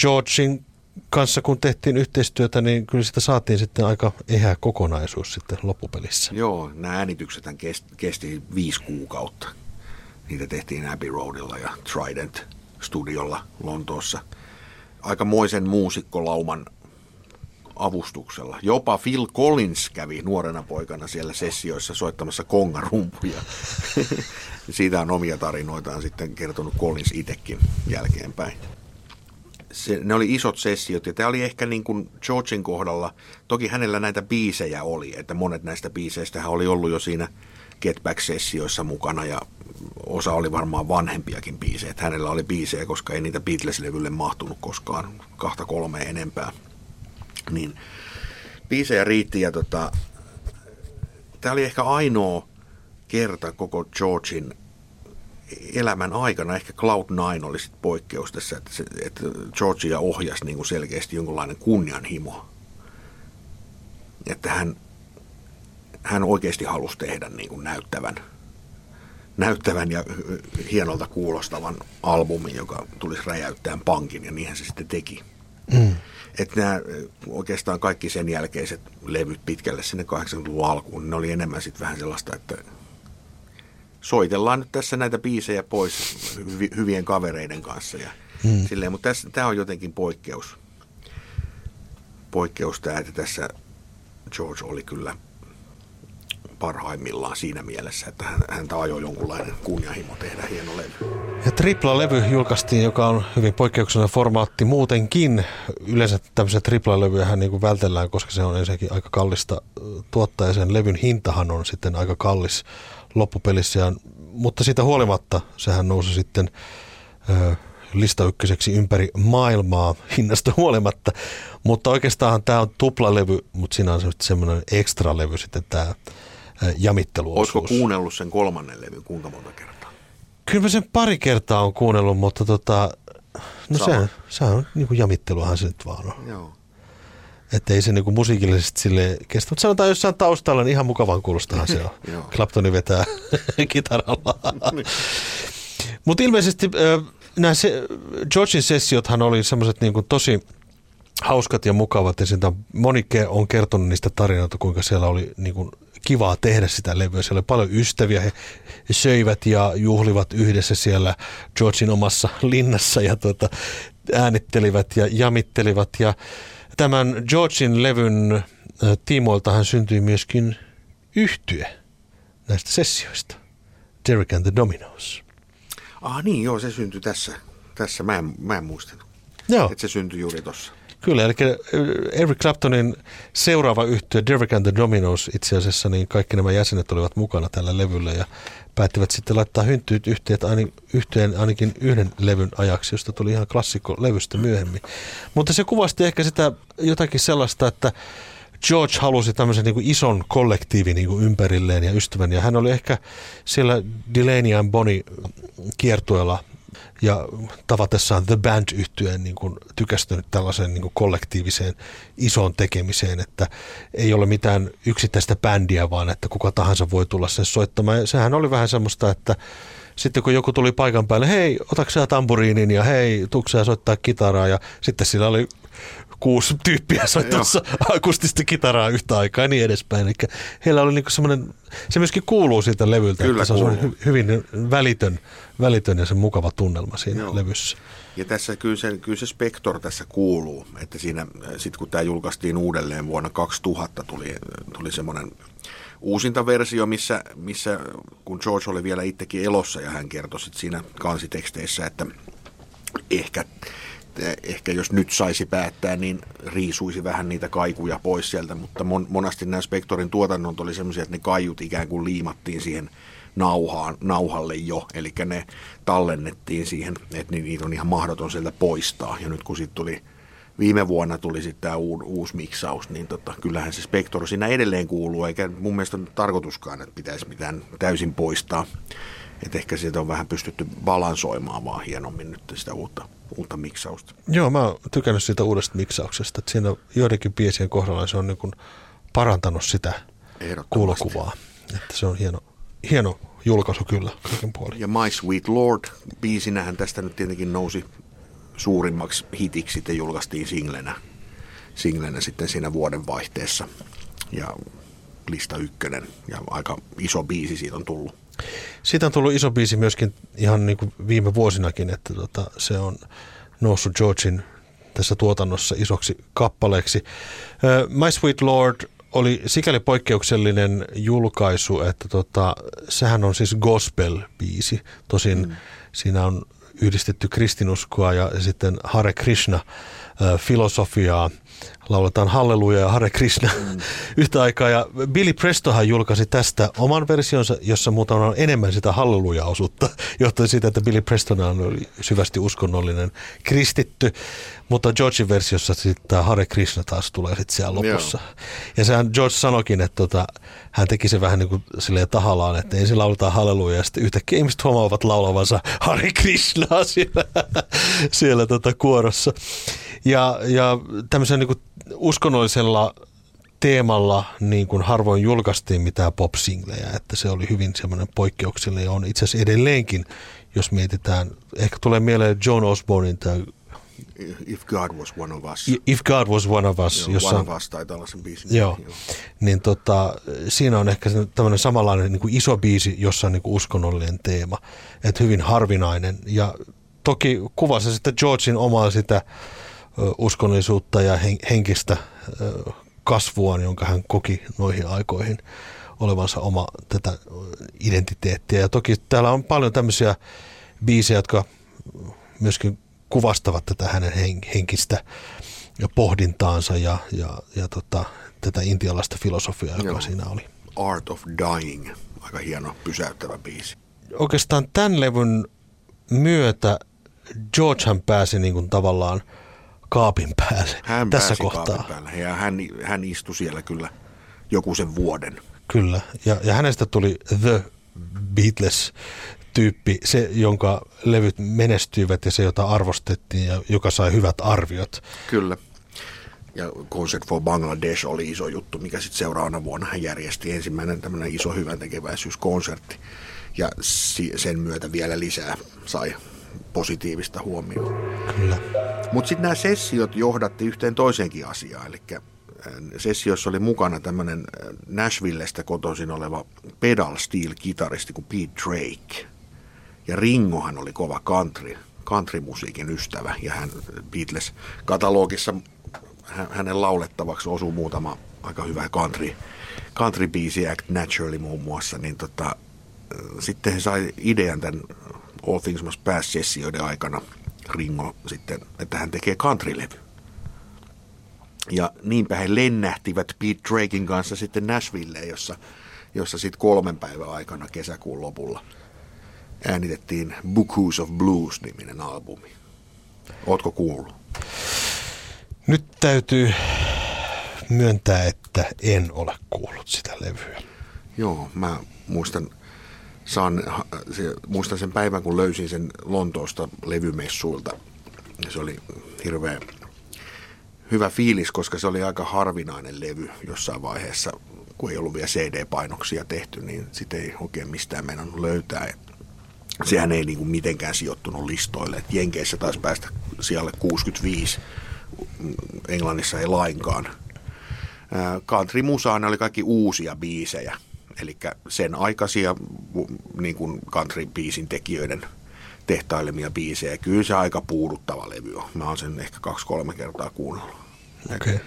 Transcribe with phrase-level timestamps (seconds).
[0.00, 0.64] Georgein
[1.10, 6.34] kanssa, kun tehtiin yhteistyötä, niin kyllä sitä saatiin sitten aika ehä kokonaisuus sitten loppupelissä.
[6.34, 9.48] Joo, nämä äänitykset kesti, kesti viisi kuukautta.
[10.28, 12.46] Niitä tehtiin Abbey Roadilla ja Trident
[12.80, 14.18] Studiolla Lontoossa.
[15.02, 16.66] Aikamoisen muusikkolauman
[17.76, 18.58] avustuksella.
[18.62, 23.42] Jopa Phil Collins kävi nuorena poikana siellä sessioissa soittamassa kongarumpuja.
[24.70, 28.52] Siitä on omia tarinoitaan sitten kertonut Collins itsekin jälkeenpäin
[29.72, 33.14] se, ne oli isot sessiot ja tämä oli ehkä niin kuin Georgein kohdalla,
[33.48, 37.28] toki hänellä näitä biisejä oli, että monet näistä biiseistä oli ollut jo siinä
[37.82, 39.40] Get Back-sessioissa mukana ja
[40.06, 41.90] osa oli varmaan vanhempiakin biisejä.
[41.90, 46.52] Että hänellä oli biisejä, koska ei niitä Beatles-levylle mahtunut koskaan kahta kolme enempää.
[47.50, 47.74] Niin
[48.68, 49.92] biisejä riitti ja tota,
[51.40, 52.48] tämä oli ehkä ainoa
[53.08, 54.54] kerta koko Georgein
[55.74, 60.66] elämän aikana ehkä Cloud9 oli sit poikkeus tässä, että, se, että Georgia ohjasi niin kuin
[60.66, 62.48] selkeästi jonkunlainen kunnianhimo.
[64.26, 64.76] Että hän,
[66.02, 68.14] hän oikeasti halusi tehdä niin kuin näyttävän,
[69.36, 70.04] näyttävän ja
[70.72, 75.22] hienolta kuulostavan albumin, joka tulisi räjäyttämään pankin, ja niinhän se sitten teki.
[75.72, 75.96] Mm.
[76.38, 76.80] Että nämä
[77.26, 82.36] oikeastaan kaikki sen jälkeiset levyt pitkälle sinne 80-luvun alkuun, ne oli enemmän sitten vähän sellaista,
[82.36, 82.54] että
[84.00, 86.16] soitellaan nyt tässä näitä biisejä pois
[86.76, 87.98] hyvien kavereiden kanssa.
[87.98, 88.10] Ja
[88.42, 88.66] hmm.
[88.68, 90.56] silleen, mutta tässä, tämä on jotenkin poikkeus.
[92.30, 93.48] Poikkeus tämä, että tässä
[94.30, 95.16] George oli kyllä
[96.58, 100.92] parhaimmillaan siinä mielessä, että hän, häntä ajoi jonkunlainen kunnianhimo tehdä hieno levy.
[101.44, 105.44] Ja tripla-levy julkaistiin, joka on hyvin poikkeuksellinen formaatti muutenkin.
[105.86, 109.62] Yleensä tämmöisiä tripla-levyjä niin kuin vältellään, koska se on ensinnäkin aika kallista
[110.10, 112.64] tuottaa ja sen levyn hintahan on sitten aika kallis
[113.14, 113.80] loppupelissä.
[113.80, 113.92] Ja,
[114.32, 116.50] mutta siitä huolimatta sehän nousi sitten
[117.30, 117.56] ö,
[117.94, 121.12] lista ykköseksi ympäri maailmaa hinnasta huolimatta.
[121.64, 125.94] Mutta oikeastaan tämä on tuplalevy, mutta siinä on semmoinen ekstra levy sitten tämä
[126.78, 127.56] jamitteluosuus.
[127.56, 129.92] Oletko kuunnellut sen kolmannen levyn kuinka monta kertaa?
[130.46, 132.90] Kyllä mä sen pari kertaa on kuunnellut, mutta tota,
[133.68, 136.28] no se, se on niin kuin jamitteluhan se nyt vaan on.
[136.28, 136.52] Joo.
[137.52, 139.50] Että ei se niinku musiikillisesti sille kestä.
[139.50, 141.90] Mutta sanotaan jossain taustalla, niin ihan mukavan kuulostahan se on.
[142.34, 143.04] Claptoni vetää
[143.68, 144.38] kitaralla.
[144.72, 144.86] Niin.
[146.04, 146.70] Mutta ilmeisesti
[147.36, 147.82] nämä se,
[148.32, 150.40] Georgin sessiothan oli semmoiset niinku tosi
[151.22, 152.20] hauskat ja mukavat.
[152.20, 155.70] Ja siitä moni on kertonut niistä tarinoita, kuinka siellä oli niinku
[156.06, 157.22] kivaa tehdä sitä levyä.
[157.22, 158.32] Siellä oli paljon ystäviä, he
[158.90, 161.14] söivät ja juhlivat yhdessä siellä
[161.56, 163.48] Georgin omassa linnassa ja tuota,
[164.14, 166.14] äänittelivät ja jamittelivat ja
[166.76, 170.56] Tämän Georgin levyn äh, tiimoiltahan syntyi myöskin
[171.16, 171.78] yhtye
[172.48, 173.36] näistä sessioista.
[174.08, 175.22] Derek and the Dominos.
[176.02, 177.32] Ah niin, joo, se syntyi tässä.
[177.74, 179.04] Tässä mä en, mä en muistanut.
[179.48, 179.68] Joo.
[179.72, 180.72] Että se syntyi juuri tuossa.
[181.00, 181.48] Kyllä, eli äh,
[182.12, 182.96] Eric Claptonin
[183.32, 187.78] seuraava yhtiö, Derek and the Dominos, itse asiassa niin kaikki nämä jäsenet olivat mukana tällä
[187.78, 188.24] levyllä ja
[188.80, 193.96] päättivät sitten laittaa hynttyyt yhteen, aini, yhteen ainakin yhden levyn ajaksi, josta tuli ihan klassikko
[193.98, 194.82] levystä myöhemmin.
[195.34, 197.92] Mutta se kuvasti ehkä sitä jotakin sellaista, että
[198.66, 202.32] George halusi tämmöisen niin kuin ison kollektiivin niin kuin ympärilleen ja ystävän.
[202.32, 202.98] Ja hän oli ehkä
[203.44, 203.82] siellä
[204.14, 205.04] Delaney and Bonnie
[205.78, 206.44] kiertueella
[207.02, 207.28] ja
[207.66, 211.74] tavatessaan The band yhtyeen niin kuin tykästynyt tällaiseen niin kuin kollektiiviseen
[212.16, 213.46] isoon tekemiseen, että
[213.94, 217.98] ei ole mitään yksittäistä bändiä, vaan että kuka tahansa voi tulla sen soittamaan.
[217.98, 219.36] Ja sehän oli vähän semmoista, että
[219.96, 224.58] sitten kun joku tuli paikan päälle, hei, otatko tamburiinin ja hei, tuuksia soittaa kitaraa ja
[224.80, 225.48] sitten sillä oli
[226.20, 227.62] kuusi tyyppiä soittamassa
[227.96, 230.06] akustista kitaraa yhtä aikaa ja niin edespäin.
[230.06, 230.12] Eli
[230.66, 231.54] heillä oli niinku semmoinen,
[231.88, 234.26] se myöskin kuuluu siitä levyltä, Kyllä että se on hy, hyvin
[234.70, 235.20] välitön,
[235.60, 237.34] välitön ja se mukava tunnelma siinä Joo.
[237.34, 237.76] levyssä.
[238.16, 242.56] Ja tässä kyllä se, kyllä se Spector tässä kuuluu, että siinä sitten kun tämä julkaistiin
[242.56, 244.34] uudelleen vuonna 2000 tuli,
[244.72, 245.32] tuli semmoinen
[246.00, 247.80] uusinta versio, missä, missä
[248.24, 252.06] kun George oli vielä itsekin elossa ja hän kertoi sit siinä kansiteksteissä, että
[253.10, 253.44] ehkä
[254.42, 259.46] ehkä jos nyt saisi päättää, niin riisuisi vähän niitä kaikuja pois sieltä, mutta mon, monasti
[259.46, 262.90] nämä Spektorin tuotannot oli sellaisia, että ne kaiut ikään kuin liimattiin siihen
[263.36, 265.46] nauhaan, nauhalle jo, eli ne
[265.84, 269.16] tallennettiin siihen, että niitä on ihan mahdoton sieltä poistaa.
[269.20, 270.02] Ja nyt kun sitten tuli
[270.58, 274.86] viime vuonna tuli sitten tämä uusi, uusi miksaus, niin tota, kyllähän se Spektor siinä edelleen
[274.86, 278.66] kuuluu, eikä mun mielestä ole tarkoituskaan, että pitäisi mitään täysin poistaa.
[279.42, 284.14] Että ehkä sieltä on vähän pystytty balansoimaan vaan hienommin nyt sitä uutta uutta miksausta.
[284.28, 286.38] Joo, mä oon tykännyt siitä uudesta miksauksesta.
[286.38, 288.52] Että siinä joidenkin biisien kohdalla se on niin kuin
[289.12, 289.92] parantanut sitä
[290.70, 291.32] kuulokuvaa.
[291.74, 292.40] Että se on hieno,
[292.90, 294.80] hieno julkaisu kyllä kaiken puolin.
[294.80, 295.84] Ja My Sweet Lord
[296.20, 297.84] biisinähän tästä nyt tietenkin nousi
[298.56, 300.94] suurimmaksi hitiksi sitten julkaistiin singlenä,
[301.74, 303.68] singlenä sitten siinä vuoden vaihteessa.
[304.32, 304.56] Ja
[305.30, 308.19] lista ykkönen ja aika iso biisi siitä on tullut.
[308.82, 312.96] Siitä on tullut iso biisi myöskin ihan niin kuin viime vuosinakin, että tota, se on
[313.60, 314.42] noussut Georgein
[314.94, 317.04] tässä tuotannossa isoksi kappaleeksi.
[317.88, 318.80] My Sweet Lord
[319.12, 322.56] oli sikäli poikkeuksellinen julkaisu, että tota,
[322.88, 324.80] sehän on siis gospel-biisi.
[325.08, 325.56] Tosin mm.
[325.92, 326.42] siinä on
[326.80, 329.60] yhdistetty kristinuskoa ja sitten Hare Krishna
[330.38, 331.30] filosofiaa
[331.88, 333.80] lauletaan Halleluja ja Hare Krishna mm.
[334.22, 334.68] yhtä aikaa.
[334.68, 339.88] Ja Billy Prestohan julkaisi tästä oman versionsa, jossa muuten on enemmän sitä Halleluja-osuutta,
[340.20, 343.12] johtuen siitä, että Billy Preston oli syvästi uskonnollinen
[343.44, 344.12] kristitty.
[344.68, 348.18] Mutta Georgein versiossa sitten tämä Hare Krishna taas tulee sitten siellä lopussa.
[348.22, 348.34] Joo.
[348.76, 350.26] Ja sehän George sanokin, että tota,
[350.70, 354.38] hän teki se vähän niin kuin silleen tahallaan, että ensin lauletaan halleluja ja sitten yhtäkkiä
[354.38, 357.24] ihmiset huomaavat laulavansa Hare Krishnaa siellä,
[358.12, 359.32] siellä tota kuorossa.
[360.04, 360.78] Ja, ja
[361.10, 361.49] tämmöisen niin
[361.94, 362.94] uskonnollisella
[363.60, 369.04] teemalla niin kuin harvoin julkaistiin mitään pop-singlejä, että se oli hyvin semmoinen poikkeuksellinen ja on
[369.04, 370.04] itse asiassa edelleenkin,
[370.54, 373.36] jos mietitään, ehkä tulee mieleen John Osbornein tämä
[374.46, 375.70] If God was one of us.
[375.86, 377.06] If God was one of us.
[377.06, 378.56] Joo, jossa, one of us taitaa olla sen biisin.
[378.56, 378.78] Joo.
[378.82, 378.94] joo.
[379.40, 380.14] Niin tota,
[380.48, 384.58] siinä on ehkä tämmöinen samanlainen niin kuin iso biisi, jossa on niin kuin uskonnollinen teema.
[385.04, 386.18] Että hyvin harvinainen.
[386.26, 386.54] Ja
[387.04, 389.22] toki kuvasi sitten Georgein omaa sitä
[390.18, 391.18] uskonnollisuutta ja
[391.50, 391.96] henkistä
[393.04, 395.38] kasvua, jonka hän koki noihin aikoihin
[396.00, 397.18] olevansa oma tätä
[397.80, 398.60] identiteettiä.
[398.60, 400.14] Ja toki täällä on paljon tämmöisiä
[400.84, 401.44] biisejä, jotka
[402.40, 404.12] myöskin kuvastavat tätä hänen
[404.54, 405.04] henkistä
[405.94, 408.04] pohdintaansa ja, ja, ja tota,
[408.40, 410.00] tätä intialaista filosofiaa, joka Joo.
[410.00, 410.46] siinä oli.
[410.76, 413.76] Art of Dying, aika hieno pysäyttävä biisi.
[414.18, 415.44] Oikeastaan tämän levyn
[416.10, 416.78] myötä
[417.54, 419.22] Georgehan pääsi niin kuin tavallaan
[419.90, 421.84] kaapin päälle hän tässä kohtaa.
[421.88, 423.90] Päälle ja hän, hän istui siellä kyllä
[424.50, 425.40] joku sen vuoden.
[425.68, 427.64] Kyllä, ja, ja hänestä tuli The
[428.34, 428.92] Beatles
[429.54, 435.02] tyyppi, se jonka levyt menestyivät ja se jota arvostettiin ja joka sai hyvät arviot.
[435.26, 435.56] Kyllä.
[436.54, 441.34] Ja Concert for Bangladesh oli iso juttu, mikä sitten seuraavana vuonna hän järjesti ensimmäinen tämmöinen
[441.34, 442.96] iso hyvän tekeväisyyskonsertti.
[443.56, 443.70] Ja
[444.36, 446.16] sen myötä vielä lisää sai
[446.72, 447.94] positiivista huomioon.
[448.36, 448.58] Kyllä.
[449.12, 452.02] Mutta sitten nämä sessiot johdatti yhteen toiseenkin asiaan, eli
[452.96, 454.44] sessiossa oli mukana tämmöinen
[454.86, 456.44] Nashvillestä kotoisin oleva
[456.80, 459.26] pedal steel kitaristi kuin Pete Drake.
[460.08, 463.70] Ja Ringohan oli kova country, countrymusiikin ystävä ja hän
[464.10, 465.54] Beatles-katalogissa
[466.50, 469.32] hänen laulettavaksi osuu muutama aika hyvä country,
[469.94, 472.56] country-biisi, Act Naturally muun muassa, niin tota,
[473.38, 474.80] sitten he sai idean tämän
[475.48, 477.20] All Things Must Pass-sessioiden aikana
[477.68, 480.00] Ringo sitten, että hän tekee country-levy.
[481.70, 485.56] Ja niinpä he lennähtivät Pete Drakein kanssa sitten Nashvilleen, jossa,
[486.14, 488.64] jossa sitten kolmen päivän aikana kesäkuun lopulla–
[489.68, 492.52] äänitettiin Books of Blues-niminen albumi.
[493.46, 494.14] Ootko kuullut?
[495.66, 496.52] Nyt täytyy
[497.70, 500.62] myöntää, että en ole kuullut sitä levyä.
[501.18, 501.76] Joo, mä
[502.08, 502.50] muistan,
[503.30, 503.62] saan,
[504.10, 507.70] se, muistan sen päivän, kun löysin sen Lontoosta levymessuilta.
[508.48, 508.76] Se oli
[509.24, 509.60] hirveä
[510.90, 514.30] hyvä fiilis, koska se oli aika harvinainen levy jossain vaiheessa,
[514.78, 518.92] kun ei ollut vielä CD-painoksia tehty, niin sitä ei oikein mistään meinannut löytää
[519.84, 521.96] sehän ei niin kuin mitenkään sijoittunut listoille.
[521.96, 523.08] Et Jenkeissä taisi päästä
[523.40, 524.58] siellä 65,
[525.88, 527.08] Englannissa ei lainkaan.
[528.46, 530.76] Country Musaan oli kaikki uusia biisejä,
[531.22, 531.36] eli
[531.68, 532.54] sen aikaisia
[533.40, 535.22] niin kuin country-biisin tekijöiden
[535.86, 536.98] tehtailemia biisejä.
[536.98, 538.70] Kyllä se aika puuduttava levy on.
[538.74, 540.76] Mä oon sen ehkä kaksi-kolme kertaa kuunnellut.
[541.34, 541.58] Okay.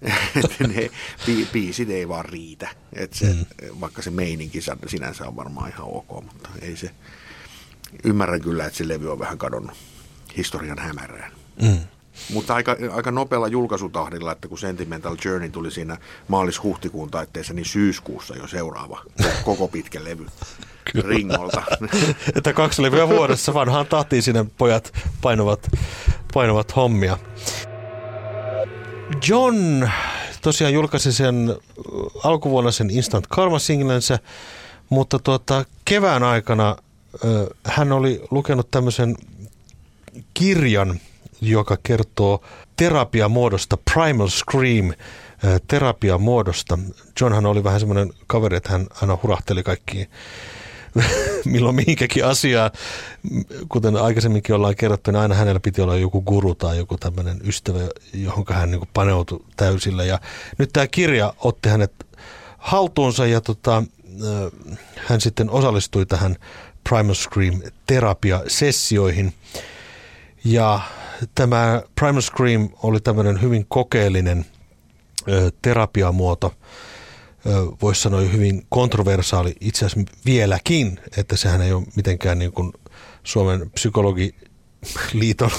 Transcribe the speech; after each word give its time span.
ne 0.74 0.90
bi- 1.26 1.46
biisit 1.52 1.90
ei 1.90 2.08
vaan 2.08 2.24
riitä. 2.24 2.68
Et 2.92 3.12
se, 3.12 3.26
mm. 3.26 3.44
Vaikka 3.80 4.02
se 4.02 4.10
meininki 4.10 4.60
sinänsä 4.86 5.26
on 5.26 5.36
varmaan 5.36 5.70
ihan 5.70 5.86
ok, 5.86 6.24
mutta 6.24 6.48
ei 6.62 6.76
se, 6.76 6.90
ymmärrän 8.04 8.40
kyllä, 8.40 8.66
että 8.66 8.76
se 8.76 8.88
levy 8.88 9.12
on 9.12 9.18
vähän 9.18 9.38
kadonnut 9.38 9.76
historian 10.36 10.78
hämärään. 10.78 11.32
Mm. 11.62 11.78
Mutta 12.32 12.54
aika, 12.54 12.76
aika 12.92 13.10
nopealla 13.10 13.48
julkaisutahdilla, 13.48 14.32
että 14.32 14.48
kun 14.48 14.58
Sentimental 14.58 15.16
Journey 15.24 15.48
tuli 15.50 15.70
siinä 15.70 15.96
maalis-huhtikuun 16.28 17.10
taitteessa, 17.10 17.54
niin 17.54 17.64
syyskuussa 17.64 18.36
jo 18.36 18.46
seuraava 18.46 19.02
koko 19.44 19.68
pitkä 19.68 20.04
levy 20.04 20.26
Kyllä. 20.92 21.08
Ringolta. 21.08 21.62
että 22.36 22.52
kaksi 22.52 22.82
levyä 22.82 23.08
vuodessa 23.08 23.54
vanhaan 23.54 23.86
tahtiin 23.86 24.22
sinne 24.22 24.46
pojat 24.58 24.92
painovat, 25.22 25.70
painovat 26.34 26.76
hommia. 26.76 27.18
John 29.28 29.88
tosiaan 30.42 30.74
julkaisi 30.74 31.12
sen 31.12 31.56
alkuvuonna 32.24 32.70
sen 32.70 32.90
Instant 32.90 33.26
Karma-singlensä, 33.26 34.18
mutta 34.88 35.18
tuota, 35.18 35.64
kevään 35.84 36.22
aikana– 36.22 36.76
hän 37.64 37.92
oli 37.92 38.22
lukenut 38.30 38.70
tämmöisen 38.70 39.16
kirjan, 40.34 41.00
joka 41.40 41.76
kertoo 41.82 42.44
terapiamuodosta, 42.76 43.78
Primal 43.94 44.28
Scream 44.28 44.92
terapiamuodosta. 45.66 46.78
Johnhan 47.20 47.46
oli 47.46 47.64
vähän 47.64 47.80
semmoinen 47.80 48.12
kaveri, 48.26 48.56
että 48.56 48.72
hän 48.72 48.86
aina 49.02 49.18
hurahteli 49.22 49.62
kaikkiin 49.62 50.10
milloin 51.44 51.74
mihinkäkin 51.76 52.26
asiaa. 52.26 52.70
Kuten 53.68 53.96
aikaisemminkin 53.96 54.54
ollaan 54.54 54.76
kerrottu, 54.76 55.10
niin 55.10 55.20
aina 55.20 55.34
hänellä 55.34 55.60
piti 55.60 55.80
olla 55.80 55.96
joku 55.96 56.22
guru 56.22 56.54
tai 56.54 56.78
joku 56.78 56.96
tämmöinen 56.96 57.40
ystävä, 57.44 57.78
johon 58.14 58.44
hän 58.50 58.70
niin 58.70 58.88
paneutui 58.94 59.44
täysillä. 59.56 60.04
Ja 60.04 60.20
nyt 60.58 60.70
tämä 60.72 60.86
kirja 60.86 61.34
otti 61.38 61.68
hänet 61.68 61.92
haltuunsa 62.58 63.26
ja 63.26 63.40
tota, 63.40 63.82
hän 64.96 65.20
sitten 65.20 65.50
osallistui 65.50 66.06
tähän 66.06 66.36
Primal 66.88 67.14
Scream 67.14 67.62
terapiasessioihin. 67.86 69.34
Ja 70.44 70.80
tämä 71.34 71.82
Primal 71.94 72.20
Scream 72.20 72.68
oli 72.82 73.00
tämmöinen 73.00 73.42
hyvin 73.42 73.66
kokeellinen 73.68 74.46
ö, 75.28 75.52
terapiamuoto, 75.62 76.54
voisi 77.82 78.00
sanoa 78.00 78.20
hyvin 78.20 78.66
kontroversaali 78.68 79.54
itse 79.60 79.86
asiassa 79.86 80.12
vieläkin, 80.26 81.00
että 81.16 81.36
sehän 81.36 81.62
ei 81.62 81.72
ole 81.72 81.86
mitenkään 81.96 82.38
niin 82.38 82.52
kuin 82.52 82.72
Suomen 83.24 83.70
psykologiliiton 83.70 85.50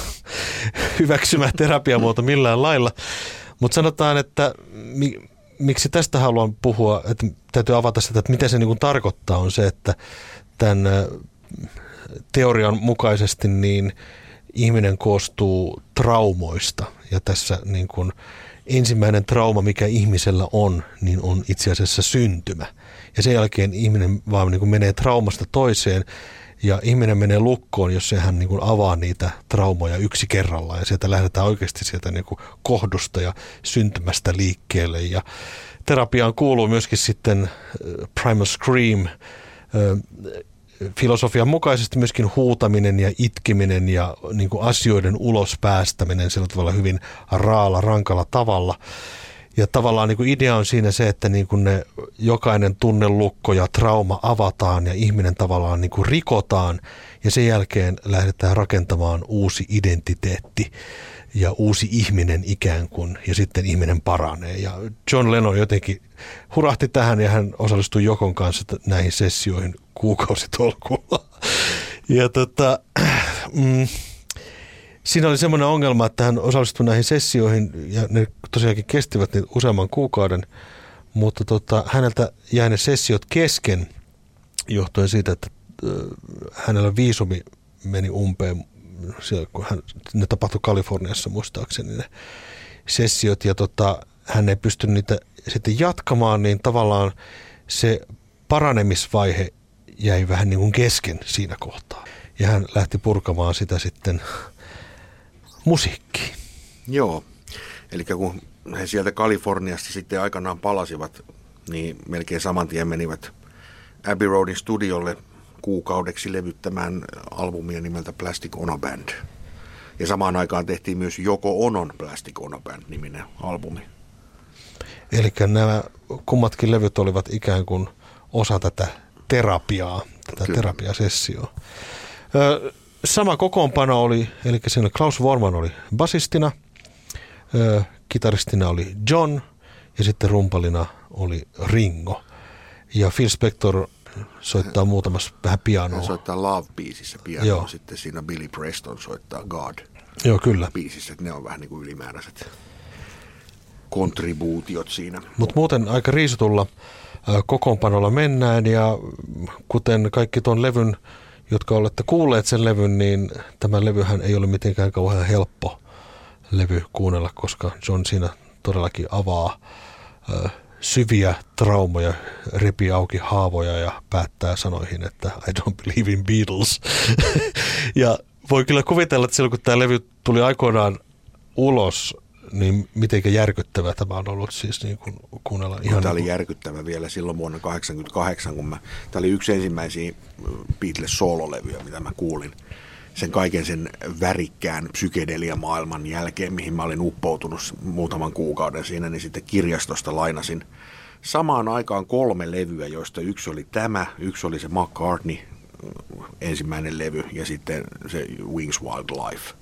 hyväksymä 1.00 1.52
terapiamuoto 1.58 2.22
millään 2.22 2.62
lailla. 2.62 2.92
Mutta 3.60 3.76
sanotaan, 3.76 4.18
että 4.18 4.54
mi, 4.74 5.16
miksi 5.60 5.90
tästä 5.90 6.20
haluan 6.20 6.56
puhua, 6.62 7.04
että 7.10 7.28
täytyy 7.52 7.78
avata 7.78 8.02
sitä, 8.02 8.20
että 8.20 8.32
mitä 8.32 8.48
se 8.48 8.60
niin 8.60 8.68
kuin 8.68 8.80
tarkoittaa, 8.80 9.38
on 9.38 9.52
se, 9.52 9.68
että 9.68 9.96
tämän 10.58 10.88
teorian 12.32 12.78
mukaisesti 12.82 13.48
niin 13.48 13.94
ihminen 14.54 14.98
koostuu 14.98 15.82
traumoista. 15.96 16.86
Ja 17.12 17.20
tässä 17.20 17.60
niin 17.66 17.88
kuin 17.88 18.12
ensimmäinen 18.68 19.26
trauma, 19.26 19.62
mikä 19.62 19.86
ihmisellä 19.86 20.48
on, 20.52 20.84
niin 21.02 21.20
on 21.22 21.44
itse 21.48 21.72
asiassa 21.72 22.02
syntymä. 22.02 22.66
Ja 23.18 23.24
sen 23.24 23.34
jälkeen 23.34 23.74
ihminen 23.74 24.22
vaan 24.32 24.52
niin 24.52 24.60
kuin 24.60 24.70
menee 24.70 24.94
traumasta 24.94 25.46
toiseen 25.52 26.06
ja 26.64 26.80
ihminen 26.84 27.18
menee 27.18 27.40
lukkoon, 27.40 27.94
jos 27.94 28.16
hän 28.18 28.40
niin 28.40 28.50
kuin 28.50 28.64
avaa 28.64 28.96
niitä 28.96 29.30
traumoja 29.50 29.98
yksi 29.98 30.28
kerrallaan 30.28 30.80
ja 30.80 30.86
sieltä 30.86 31.10
lähdetään 31.10 31.46
oikeasti 31.46 31.86
sieltä 31.86 32.12
niin 32.12 32.26
kuin 32.26 32.38
kohdusta 32.64 33.22
ja 33.22 33.34
syntymästä 33.64 34.34
liikkeelle. 34.38 35.02
Ja 35.02 35.22
terapiaan 35.86 36.34
kuuluu 36.34 36.68
myöskin 36.68 36.98
sitten 36.98 37.50
Primal 38.22 38.46
Scream, 38.46 39.08
filosofian 41.00 41.48
mukaisesti 41.48 41.98
myöskin 41.98 42.36
huutaminen 42.36 43.00
ja 43.00 43.12
itkeminen 43.18 43.90
ja 43.90 44.18
niin 44.34 44.50
kuin 44.50 44.64
asioiden 44.64 45.16
ulos 45.20 45.58
päästäminen 45.62 46.32
sillä 46.32 46.48
tavalla 46.48 46.72
hyvin 46.72 47.00
raalla, 47.32 47.82
rankalla 47.82 48.26
tavalla. 48.32 48.76
Ja 49.58 49.68
tavallaan 49.68 50.10
niin 50.10 50.18
kuin 50.18 50.30
idea 50.30 50.56
on 50.56 50.66
siinä 50.66 50.92
se, 50.92 51.10
että 51.10 51.30
niin 51.30 51.48
kuin 51.48 51.64
ne 51.64 51.84
jokainen 52.20 52.76
tunnelukko 52.76 53.54
ja 53.54 53.68
trauma 53.72 54.20
avataan 54.24 54.88
ja 54.88 54.94
ihminen 54.94 55.36
tavallaan 55.36 55.82
niin 55.82 55.92
kuin 55.92 56.06
rikotaan 56.06 56.80
ja 57.24 57.32
sen 57.32 57.48
jälkeen 57.48 57.96
lähdetään 58.06 58.58
rakentamaan 58.58 59.22
uusi 59.28 59.66
identiteetti 59.70 60.72
ja 61.34 61.52
uusi 61.52 61.90
ihminen 61.92 62.44
ikään 62.46 62.90
kuin 62.90 63.18
ja 63.28 63.36
sitten 63.36 63.66
ihminen 63.66 64.02
paranee. 64.02 64.58
Ja 64.58 64.80
John 65.12 65.32
Lennon 65.32 65.58
jotenkin 65.58 66.02
hurahti 66.56 66.88
tähän 66.88 67.22
ja 67.22 67.30
hän 67.30 67.54
osallistui 67.60 68.04
Jokon 68.04 68.36
kanssa 68.36 68.66
näihin 68.86 69.12
sessioihin 69.12 69.76
kuukausitolkulla. 70.02 71.26
Ja 72.10 72.30
tota, 72.30 72.80
mm, 73.54 73.88
siinä 75.04 75.28
oli 75.28 75.38
semmoinen 75.38 75.68
ongelma, 75.68 76.06
että 76.06 76.24
hän 76.24 76.40
osallistui 76.40 76.86
näihin 76.86 77.04
sessioihin 77.04 77.72
ja 77.94 78.02
ne 78.10 78.28
tosiaankin 78.52 78.86
kestivät 78.86 79.34
niin 79.34 79.46
useamman 79.56 79.90
kuukauden, 79.90 80.42
mutta 81.14 81.46
tota, 81.46 81.84
häneltä 81.88 82.32
jäi 82.52 82.70
ne 82.70 82.78
sessiot 82.78 83.26
kesken 83.26 83.90
johtuen 84.68 85.10
siitä, 85.10 85.32
että 85.32 85.48
äh, 85.86 85.92
hänellä 86.54 86.96
viisumi 86.96 87.42
meni 87.84 88.10
umpeen, 88.10 88.66
siellä, 89.22 89.48
kun 89.54 89.66
hän, 89.70 89.80
ne 90.14 90.26
tapahtui 90.28 90.60
Kaliforniassa 90.64 91.30
muistaakseni 91.30 91.98
ne 91.98 92.04
sessiot 92.88 93.46
ja 93.46 93.56
tota, 93.56 94.06
hän 94.24 94.50
ei 94.50 94.56
pystynyt 94.56 94.94
niitä 94.94 95.18
sitten 95.48 95.80
jatkamaan, 95.80 96.44
niin 96.44 96.60
tavallaan 96.60 97.12
se 97.68 98.02
paranemisvaihe 98.48 99.54
jäi 100.02 100.28
vähän 100.28 100.50
niin 100.50 100.60
kuin 100.60 100.72
kesken 100.72 101.20
siinä 101.26 101.56
kohtaa. 101.60 102.06
Ja 102.40 102.48
hän 102.48 102.66
lähti 102.76 102.98
purkamaan 102.98 103.54
sitä 103.54 103.80
sitten 103.80 104.22
musiikkiin. 105.66 106.36
Joo, 106.88 107.24
eli 107.92 108.06
kun 108.06 108.42
he 108.80 108.88
sieltä 108.88 109.12
Kaliforniasta 109.12 109.94
sitten 109.94 110.22
aikanaan 110.22 110.60
palasivat, 110.60 111.24
niin 111.70 111.98
melkein 112.10 112.42
saman 112.42 112.68
tien 112.68 112.88
menivät 112.88 113.32
Abbey 114.08 114.28
Roadin 114.28 114.56
studiolle 114.56 115.18
kuukaudeksi 115.62 116.34
levyttämään 116.34 117.06
albumia 117.32 117.82
nimeltä 117.82 118.14
Plastic 118.14 118.58
Ono 118.58 118.78
Band. 118.78 119.10
Ja 120.00 120.08
samaan 120.08 120.36
aikaan 120.36 120.66
tehtiin 120.66 120.98
myös 120.98 121.20
Joko 121.20 121.66
Onon 121.66 121.94
Plastic 121.98 122.42
Ono 122.42 122.60
Band 122.60 122.84
niminen 122.88 123.24
albumi. 123.44 123.82
Eli 125.12 125.34
nämä 125.48 125.84
kummatkin 126.26 126.72
levyt 126.72 126.98
olivat 126.98 127.26
ikään 127.32 127.66
kuin 127.66 127.90
osa 128.34 128.60
tätä 128.60 128.88
terapiaa, 129.32 130.02
tätä 130.26 130.46
Kyllä. 130.46 130.56
terapiasessioa. 130.56 131.54
Sama 133.06 133.38
kokoonpano 133.38 134.04
oli, 134.04 134.30
eli 134.46 134.60
siinä 134.68 134.90
Klaus 134.98 135.22
Vorman 135.22 135.56
oli 135.56 135.72
basistina, 135.96 136.52
kitaristina 138.10 138.70
oli 138.70 138.96
John 139.10 139.42
ja 139.98 140.04
sitten 140.04 140.30
rumpalina 140.30 140.86
oli 141.12 141.42
Ringo. 141.66 142.24
Ja 142.94 143.12
Phil 143.16 143.30
Spector 143.30 143.88
soittaa 144.40 144.86
muutamassa 144.86 145.34
vähän 145.44 145.60
pianoa. 145.60 145.98
Hän 145.98 146.08
soittaa 146.08 146.36
Love-biisissä 146.36 147.20
pianoa, 147.24 147.48
Joo. 147.48 147.68
sitten 147.68 147.98
siinä 147.98 148.22
Billy 148.22 148.48
Preston 148.48 148.98
soittaa 148.98 149.44
God. 149.44 149.74
Joo, 150.26 150.40
kyllä. 150.40 150.72
Biisissä, 150.74 151.14
että 151.14 151.24
ne 151.24 151.32
on 151.32 151.44
vähän 151.44 151.60
niin 151.60 151.70
kuin 151.70 151.84
ylimääräiset 151.84 152.50
kontribuutiot 153.92 154.90
siinä. 154.90 155.22
Mutta 155.38 155.56
muuten 155.56 155.88
aika 155.88 156.12
riisutulla 156.12 156.66
kokoonpanolla 157.46 158.10
mennään 158.10 158.66
ja 158.66 158.98
kuten 159.68 160.10
kaikki 160.12 160.42
tuon 160.42 160.62
levyn, 160.62 160.98
jotka 161.52 161.76
olette 161.76 162.04
kuulleet 162.06 162.46
sen 162.46 162.66
levyn, 162.66 162.98
niin 162.98 163.32
tämä 163.60 163.86
levyhän 163.86 164.22
ei 164.22 164.36
ole 164.36 164.48
mitenkään 164.48 164.92
kauhean 164.92 165.26
helppo 165.26 165.80
levy 166.52 166.84
kuunnella, 166.94 167.30
koska 167.36 167.72
John 167.88 168.06
siinä 168.06 168.30
todellakin 168.64 169.06
avaa 169.12 169.58
syviä 170.82 171.36
traumoja, 171.56 172.14
repii 172.54 172.92
auki 172.92 173.18
haavoja 173.18 173.78
ja 173.78 174.02
päättää 174.10 174.56
sanoihin, 174.56 175.04
että 175.04 175.32
I 175.48 175.52
don't 175.60 175.74
believe 175.84 176.12
in 176.12 176.24
Beatles. 176.24 176.82
ja 177.96 178.18
voi 178.50 178.66
kyllä 178.66 178.84
kuvitella, 178.84 179.26
että 179.26 179.36
silloin 179.36 179.52
kun 179.52 179.60
tämä 179.62 179.80
levy 179.80 180.08
tuli 180.24 180.42
aikoinaan 180.42 181.00
ulos, 181.56 182.18
niin 182.52 182.90
miten 182.96 183.22
järkyttävä 183.26 183.94
tämä 183.94 184.18
on 184.18 184.30
ollut 184.30 184.52
siis 184.52 184.84
niin 184.84 184.98
kuin 184.98 185.16
kuunnella 185.44 185.80
ihan... 185.82 185.96
No, 185.96 186.02
tämä 186.02 186.12
oli 186.12 186.26
järkyttävä 186.26 186.86
vielä 186.86 187.10
silloin 187.10 187.38
vuonna 187.38 187.60
1988, 187.60 188.56
kun 188.56 188.66
mä, 188.66 188.78
tämä 189.12 189.20
oli 189.20 189.30
yksi 189.30 189.52
ensimmäisiä 189.52 190.14
Beatles 190.80 191.18
soololevyjä, 191.18 191.84
mitä 191.84 192.00
mä 192.00 192.12
kuulin. 192.18 192.52
Sen 193.16 193.32
kaiken 193.32 193.66
sen 193.66 193.90
värikkään 194.20 194.90
psykedelia-maailman 194.92 196.08
jälkeen, 196.08 196.54
mihin 196.54 196.74
mä 196.74 196.84
olin 196.84 197.02
uppoutunut 197.02 197.74
muutaman 197.82 198.34
kuukauden 198.34 198.86
siinä, 198.86 199.10
niin 199.10 199.22
sitten 199.22 199.44
kirjastosta 199.44 200.16
lainasin 200.16 200.64
samaan 201.22 201.68
aikaan 201.68 202.06
kolme 202.06 202.52
levyä, 202.52 202.88
joista 202.88 203.22
yksi 203.22 203.50
oli 203.50 203.68
tämä, 203.72 204.06
yksi 204.20 204.48
oli 204.48 204.60
se 204.60 204.68
McCartney 204.68 205.38
ensimmäinen 206.42 206.98
levy 206.98 207.24
ja 207.32 207.46
sitten 207.46 207.84
se 208.08 208.28
Wings 208.54 208.82
Wild 208.82 209.10
Life 209.10 209.61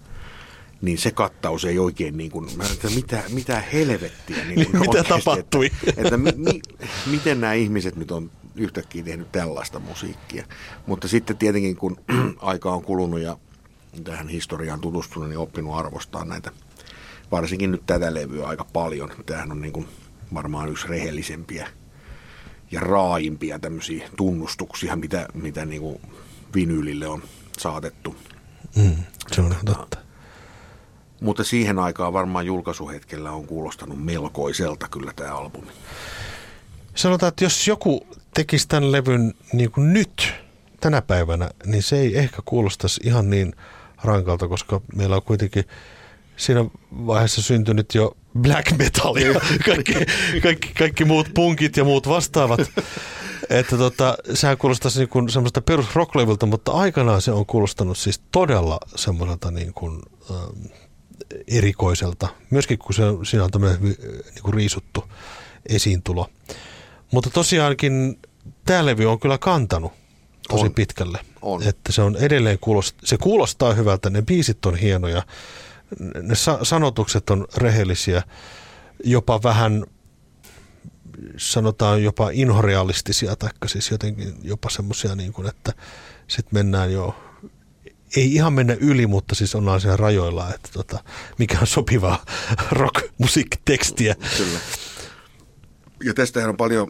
niin 0.81 0.97
se 0.97 1.11
kattaus 1.11 1.65
ei 1.65 1.79
oikein 1.79 2.17
niin 2.17 2.31
kuin, 2.31 2.57
mä 2.57 2.63
että 2.63 2.89
mitä, 2.89 3.23
mitä 3.29 3.63
helvettiä. 3.73 4.45
Niin 4.45 4.55
kuin 4.71 4.79
mitä 4.79 4.89
oikeasti, 4.89 5.09
tapahtui? 5.09 5.65
Että, 5.65 6.01
että 6.01 6.17
mi, 6.17 6.31
mi, 6.35 6.61
miten 7.05 7.41
nämä 7.41 7.53
ihmiset 7.53 7.95
nyt 7.95 8.11
on 8.11 8.31
yhtäkkiä 8.55 9.03
tehnyt 9.03 9.31
tällaista 9.31 9.79
musiikkia. 9.79 10.45
Mutta 10.85 11.07
sitten 11.07 11.37
tietenkin 11.37 11.75
kun 11.75 11.97
aika 12.41 12.71
on 12.71 12.83
kulunut 12.83 13.19
ja 13.19 13.37
tähän 14.03 14.29
historiaan 14.29 14.79
tutustunut, 14.81 15.29
niin 15.29 15.39
oppinut 15.39 15.75
arvostaa 15.75 16.25
näitä, 16.25 16.51
varsinkin 17.31 17.71
nyt 17.71 17.85
tätä 17.85 18.13
levyä 18.13 18.47
aika 18.47 18.65
paljon. 18.73 19.11
Tämähän 19.25 19.51
on 19.51 19.61
niin 19.61 19.73
kuin 19.73 19.87
varmaan 20.33 20.69
yksi 20.69 20.87
rehellisempiä 20.87 21.69
ja 22.71 22.79
raaimpia 22.79 23.59
tämmöisiä 23.59 24.09
tunnustuksia, 24.17 24.95
mitä, 24.95 25.27
mitä 25.33 25.65
niin 25.65 25.81
kuin 25.81 26.01
vinyylille 26.55 27.07
on 27.07 27.23
saatettu. 27.57 28.15
Mm, 28.75 28.95
se 29.31 29.41
on 29.41 29.55
totta. 29.65 30.08
Mutta 31.21 31.43
siihen 31.43 31.79
aikaan 31.79 32.13
varmaan 32.13 32.45
julkaisuhetkellä 32.45 33.31
on 33.31 33.47
kuulostanut 33.47 34.05
melkoiselta 34.05 34.87
kyllä 34.87 35.13
tämä 35.15 35.35
albumi. 35.35 35.71
Sanotaan, 36.95 37.27
että 37.27 37.45
jos 37.45 37.67
joku 37.67 38.07
tekisi 38.33 38.67
tämän 38.67 38.91
levyn 38.91 39.33
niin 39.53 39.71
kuin 39.71 39.93
nyt, 39.93 40.33
tänä 40.81 41.01
päivänä, 41.01 41.49
niin 41.65 41.83
se 41.83 41.99
ei 41.99 42.17
ehkä 42.17 42.41
kuulostaisi 42.45 43.01
ihan 43.03 43.29
niin 43.29 43.55
rankalta, 44.03 44.47
koska 44.47 44.81
meillä 44.95 45.15
on 45.15 45.21
kuitenkin 45.21 45.63
siinä 46.37 46.65
vaiheessa 46.91 47.41
syntynyt 47.41 47.95
jo 47.95 48.17
black 48.39 48.77
metal 48.77 49.15
ja 49.15 49.33
kaikki, 49.65 49.93
kaikki, 50.43 50.73
kaikki 50.77 51.05
muut 51.05 51.27
punkit 51.33 51.77
ja 51.77 51.83
muut 51.83 52.07
vastaavat. 52.07 52.59
Että 53.49 53.77
tota, 53.77 54.17
sehän 54.33 54.57
kuulostaisi 54.57 54.99
niin 54.99 55.09
kuin 55.09 55.29
semmoista 55.29 55.61
perus 55.61 55.87
mutta 56.45 56.71
aikanaan 56.71 57.21
se 57.21 57.31
on 57.31 57.45
kuulostanut 57.45 57.97
siis 57.97 58.21
todella 58.31 58.77
semmoiselta 58.95 59.51
niin 59.51 59.73
kuin, 59.73 60.01
ähm, 60.31 60.65
erikoiselta. 61.47 62.27
Myöskin 62.49 62.77
kun 62.77 62.93
se, 62.93 63.03
siinä 63.23 63.43
on 63.43 63.51
tämmöinen 63.51 63.81
niin 63.81 64.43
kuin 64.43 64.53
riisuttu 64.53 65.03
esiintulo. 65.65 66.29
Mutta 67.11 67.29
tosiaankin 67.29 68.19
tämä 68.65 68.85
levy 68.85 69.05
on 69.05 69.19
kyllä 69.19 69.37
kantanut 69.37 69.91
tosi 70.49 70.65
on. 70.65 70.73
pitkälle. 70.73 71.19
On. 71.41 71.63
Että 71.63 71.91
se 71.91 72.01
on 72.01 72.15
edelleen 72.15 72.59
kuulostaa, 72.59 73.01
se 73.03 73.17
kuulostaa 73.17 73.73
hyvältä, 73.73 74.09
ne 74.09 74.21
biisit 74.21 74.65
on 74.65 74.75
hienoja, 74.75 75.23
ne 76.21 76.35
sa- 76.35 76.59
sanotukset 76.63 77.29
on 77.29 77.47
rehellisiä, 77.57 78.23
jopa 79.03 79.43
vähän 79.43 79.85
sanotaan 81.37 82.03
jopa 82.03 82.29
inhorealistisia, 82.29 83.35
tai 83.35 83.49
siis 83.65 83.91
jotenkin 83.91 84.35
jopa 84.43 84.69
semmoisia, 84.69 85.15
niin 85.15 85.33
kuin, 85.33 85.47
että 85.47 85.73
sitten 86.27 86.53
mennään 86.53 86.93
jo 86.93 87.15
ei 88.15 88.33
ihan 88.33 88.53
mennä 88.53 88.77
yli, 88.79 89.07
mutta 89.07 89.35
siis 89.35 89.55
ollaan 89.55 89.81
siellä 89.81 89.97
rajoilla, 89.97 90.53
että 90.53 90.69
tota, 90.73 91.03
mikä 91.37 91.57
on 91.61 91.67
sopivaa 91.67 92.25
rock-musiikkitekstiä. 92.71 94.15
Kyllä. 94.37 94.59
Ja 96.03 96.13
tästähän 96.13 96.49
on 96.49 96.57
paljon, 96.57 96.87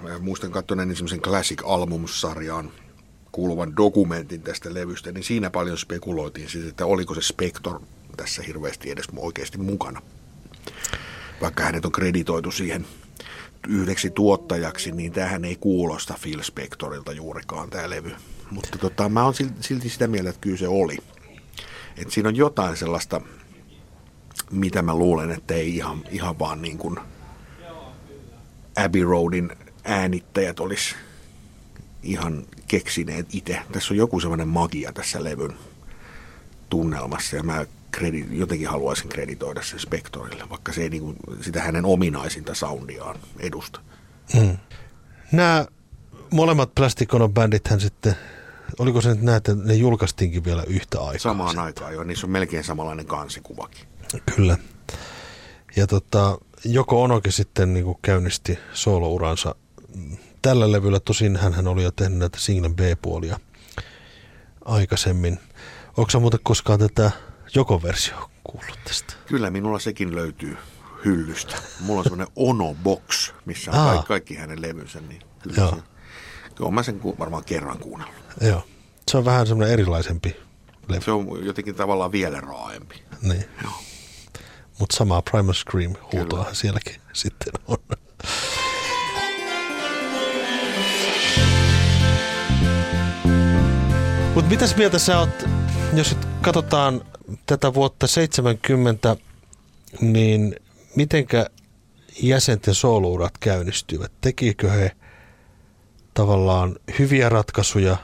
mä 0.00 0.18
muistan 0.18 0.50
katsoneeni 0.50 0.94
semmoisen 0.94 1.20
Classic 1.20 1.62
Albums-sarjaan 1.64 2.72
kuuluvan 3.32 3.76
dokumentin 3.76 4.42
tästä 4.42 4.74
levystä, 4.74 5.12
niin 5.12 5.24
siinä 5.24 5.50
paljon 5.50 5.78
spekuloitiin 5.78 6.48
siis, 6.48 6.66
että 6.66 6.86
oliko 6.86 7.14
se 7.14 7.20
Spector 7.20 7.80
tässä 8.16 8.42
hirveästi 8.42 8.90
edes 8.90 9.06
oikeasti 9.16 9.58
mukana. 9.58 10.02
Vaikka 11.40 11.62
hänet 11.62 11.84
on 11.84 11.92
kreditoitu 11.92 12.50
siihen 12.50 12.86
yhdeksi 13.68 14.10
tuottajaksi, 14.10 14.92
niin 14.92 15.12
tähän 15.12 15.44
ei 15.44 15.56
kuulosta 15.56 16.14
Phil 16.22 16.42
Spectorilta 16.42 17.12
juurikaan 17.12 17.70
tämä 17.70 17.90
levy. 17.90 18.12
Mutta 18.50 18.78
tota, 18.78 19.08
mä 19.08 19.24
oon 19.24 19.34
silti 19.60 19.88
sitä 19.88 20.06
mieltä, 20.06 20.30
että 20.30 20.40
kyllä 20.40 20.56
se 20.56 20.68
oli. 20.68 20.96
Et 21.96 22.10
siinä 22.10 22.28
on 22.28 22.36
jotain 22.36 22.76
sellaista, 22.76 23.20
mitä 24.50 24.82
mä 24.82 24.94
luulen, 24.94 25.30
että 25.30 25.54
ei 25.54 25.76
ihan, 25.76 26.04
ihan 26.10 26.38
vaan 26.38 26.62
niin 26.62 26.78
kuin 26.78 26.96
Abbey 28.84 29.04
Roadin 29.04 29.50
äänittäjät 29.84 30.60
olisi 30.60 30.94
ihan 32.02 32.44
keksineet 32.68 33.26
itse. 33.32 33.58
Tässä 33.72 33.94
on 33.94 33.98
joku 33.98 34.20
sellainen 34.20 34.48
magia 34.48 34.92
tässä 34.92 35.24
levyn 35.24 35.52
tunnelmassa 36.70 37.36
ja 37.36 37.42
mä 37.42 37.66
kredi, 37.90 38.26
jotenkin 38.30 38.68
haluaisin 38.68 39.08
kreditoida 39.08 39.62
sen 39.62 39.80
Spectorille, 39.80 40.50
vaikka 40.50 40.72
se 40.72 40.82
ei 40.82 40.88
niin 40.88 41.02
kuin, 41.02 41.16
sitä 41.40 41.62
hänen 41.62 41.84
ominaisinta 41.84 42.54
soundiaan 42.54 43.16
edusta. 43.40 43.80
Mm. 44.34 44.56
Nämä 45.32 45.66
molemmat 46.30 46.74
Plastic 46.74 47.10
bändithän 47.28 47.80
sitten, 47.80 48.16
oliko 48.78 49.00
se 49.00 49.08
nyt 49.08 49.22
näin, 49.22 49.36
että 49.36 49.54
ne 49.54 49.74
julkaistiinkin 49.74 50.44
vielä 50.44 50.62
yhtä 50.66 51.00
aikaa? 51.00 51.18
Samaan 51.18 51.50
sitten. 51.50 51.64
aikaan, 51.64 51.92
joo. 51.92 52.04
Niissä 52.04 52.26
on 52.26 52.30
melkein 52.30 52.64
samanlainen 52.64 53.06
kansikuvakin. 53.06 53.84
Kyllä. 54.36 54.58
Ja 55.76 55.86
tota, 55.86 56.38
Joko 56.64 57.02
Onokin 57.02 57.32
sitten 57.32 57.74
niin 57.74 57.84
kuin 57.84 57.98
käynnisti 58.02 58.58
soolouransa 58.72 59.54
tällä 60.42 60.72
levyllä. 60.72 61.00
Tosin 61.00 61.36
hän 61.36 61.68
oli 61.68 61.82
jo 61.82 61.90
tehnyt 61.90 62.18
näitä 62.18 62.38
singlen 62.40 62.76
B-puolia 62.76 63.40
aikaisemmin. 64.64 65.38
Onko 65.96 66.20
muuten 66.20 66.40
koskaan 66.42 66.78
tätä 66.78 67.10
Joko-versio 67.54 68.30
kuullut 68.44 68.78
tästä? 68.84 69.14
Kyllä, 69.26 69.50
minulla 69.50 69.78
sekin 69.78 70.14
löytyy 70.14 70.56
hyllystä. 71.04 71.56
Mulla 71.80 71.98
on 71.98 72.04
semmoinen 72.04 72.28
Ono-box, 72.36 73.32
missä 73.44 73.70
on 73.70 73.86
kaikki, 73.86 74.06
kaikki 74.06 74.34
hänen 74.34 74.62
levynsä. 74.62 75.00
Niin 75.00 75.22
kyllä 75.42 75.56
Joo. 75.56 75.70
Se, 75.70 75.82
kyllä 76.56 76.70
mä 76.70 76.82
sen 76.82 77.00
varmaan 77.18 77.44
kerran 77.44 77.78
kuunnellut. 77.78 78.16
Joo. 78.40 78.62
Se 79.10 79.18
on 79.18 79.24
vähän 79.24 79.46
semmoinen 79.46 79.72
erilaisempi 79.72 80.36
levy. 80.88 81.00
Se 81.00 81.10
on 81.10 81.44
jotenkin 81.44 81.74
tavallaan 81.74 82.12
vielä 82.12 82.40
raaempi. 82.40 83.02
Niin. 83.22 83.44
Joo. 83.62 83.72
Mutta 84.78 84.96
samaa 84.96 85.22
Primal 85.22 85.54
Scream 85.54 85.94
huutoa 86.12 86.46
sielläkin 86.52 87.00
sitten 87.12 87.52
on. 87.68 87.78
Mutta 94.34 94.50
mitäs 94.50 94.76
mieltä 94.76 94.98
sä 94.98 95.18
oot, 95.18 95.44
jos 95.94 96.16
nyt 96.16 96.28
katsotaan 96.42 97.04
tätä 97.46 97.74
vuotta 97.74 98.06
70, 98.06 99.16
niin 100.00 100.56
mitenkä 100.96 101.46
jäsenten 102.22 102.74
soolourat 102.74 103.38
käynnistyivät? 103.38 104.12
Tekikö 104.20 104.70
he 104.70 104.96
tavallaan 106.16 106.76
hyviä 106.98 107.28
ratkaisuja 107.28 107.96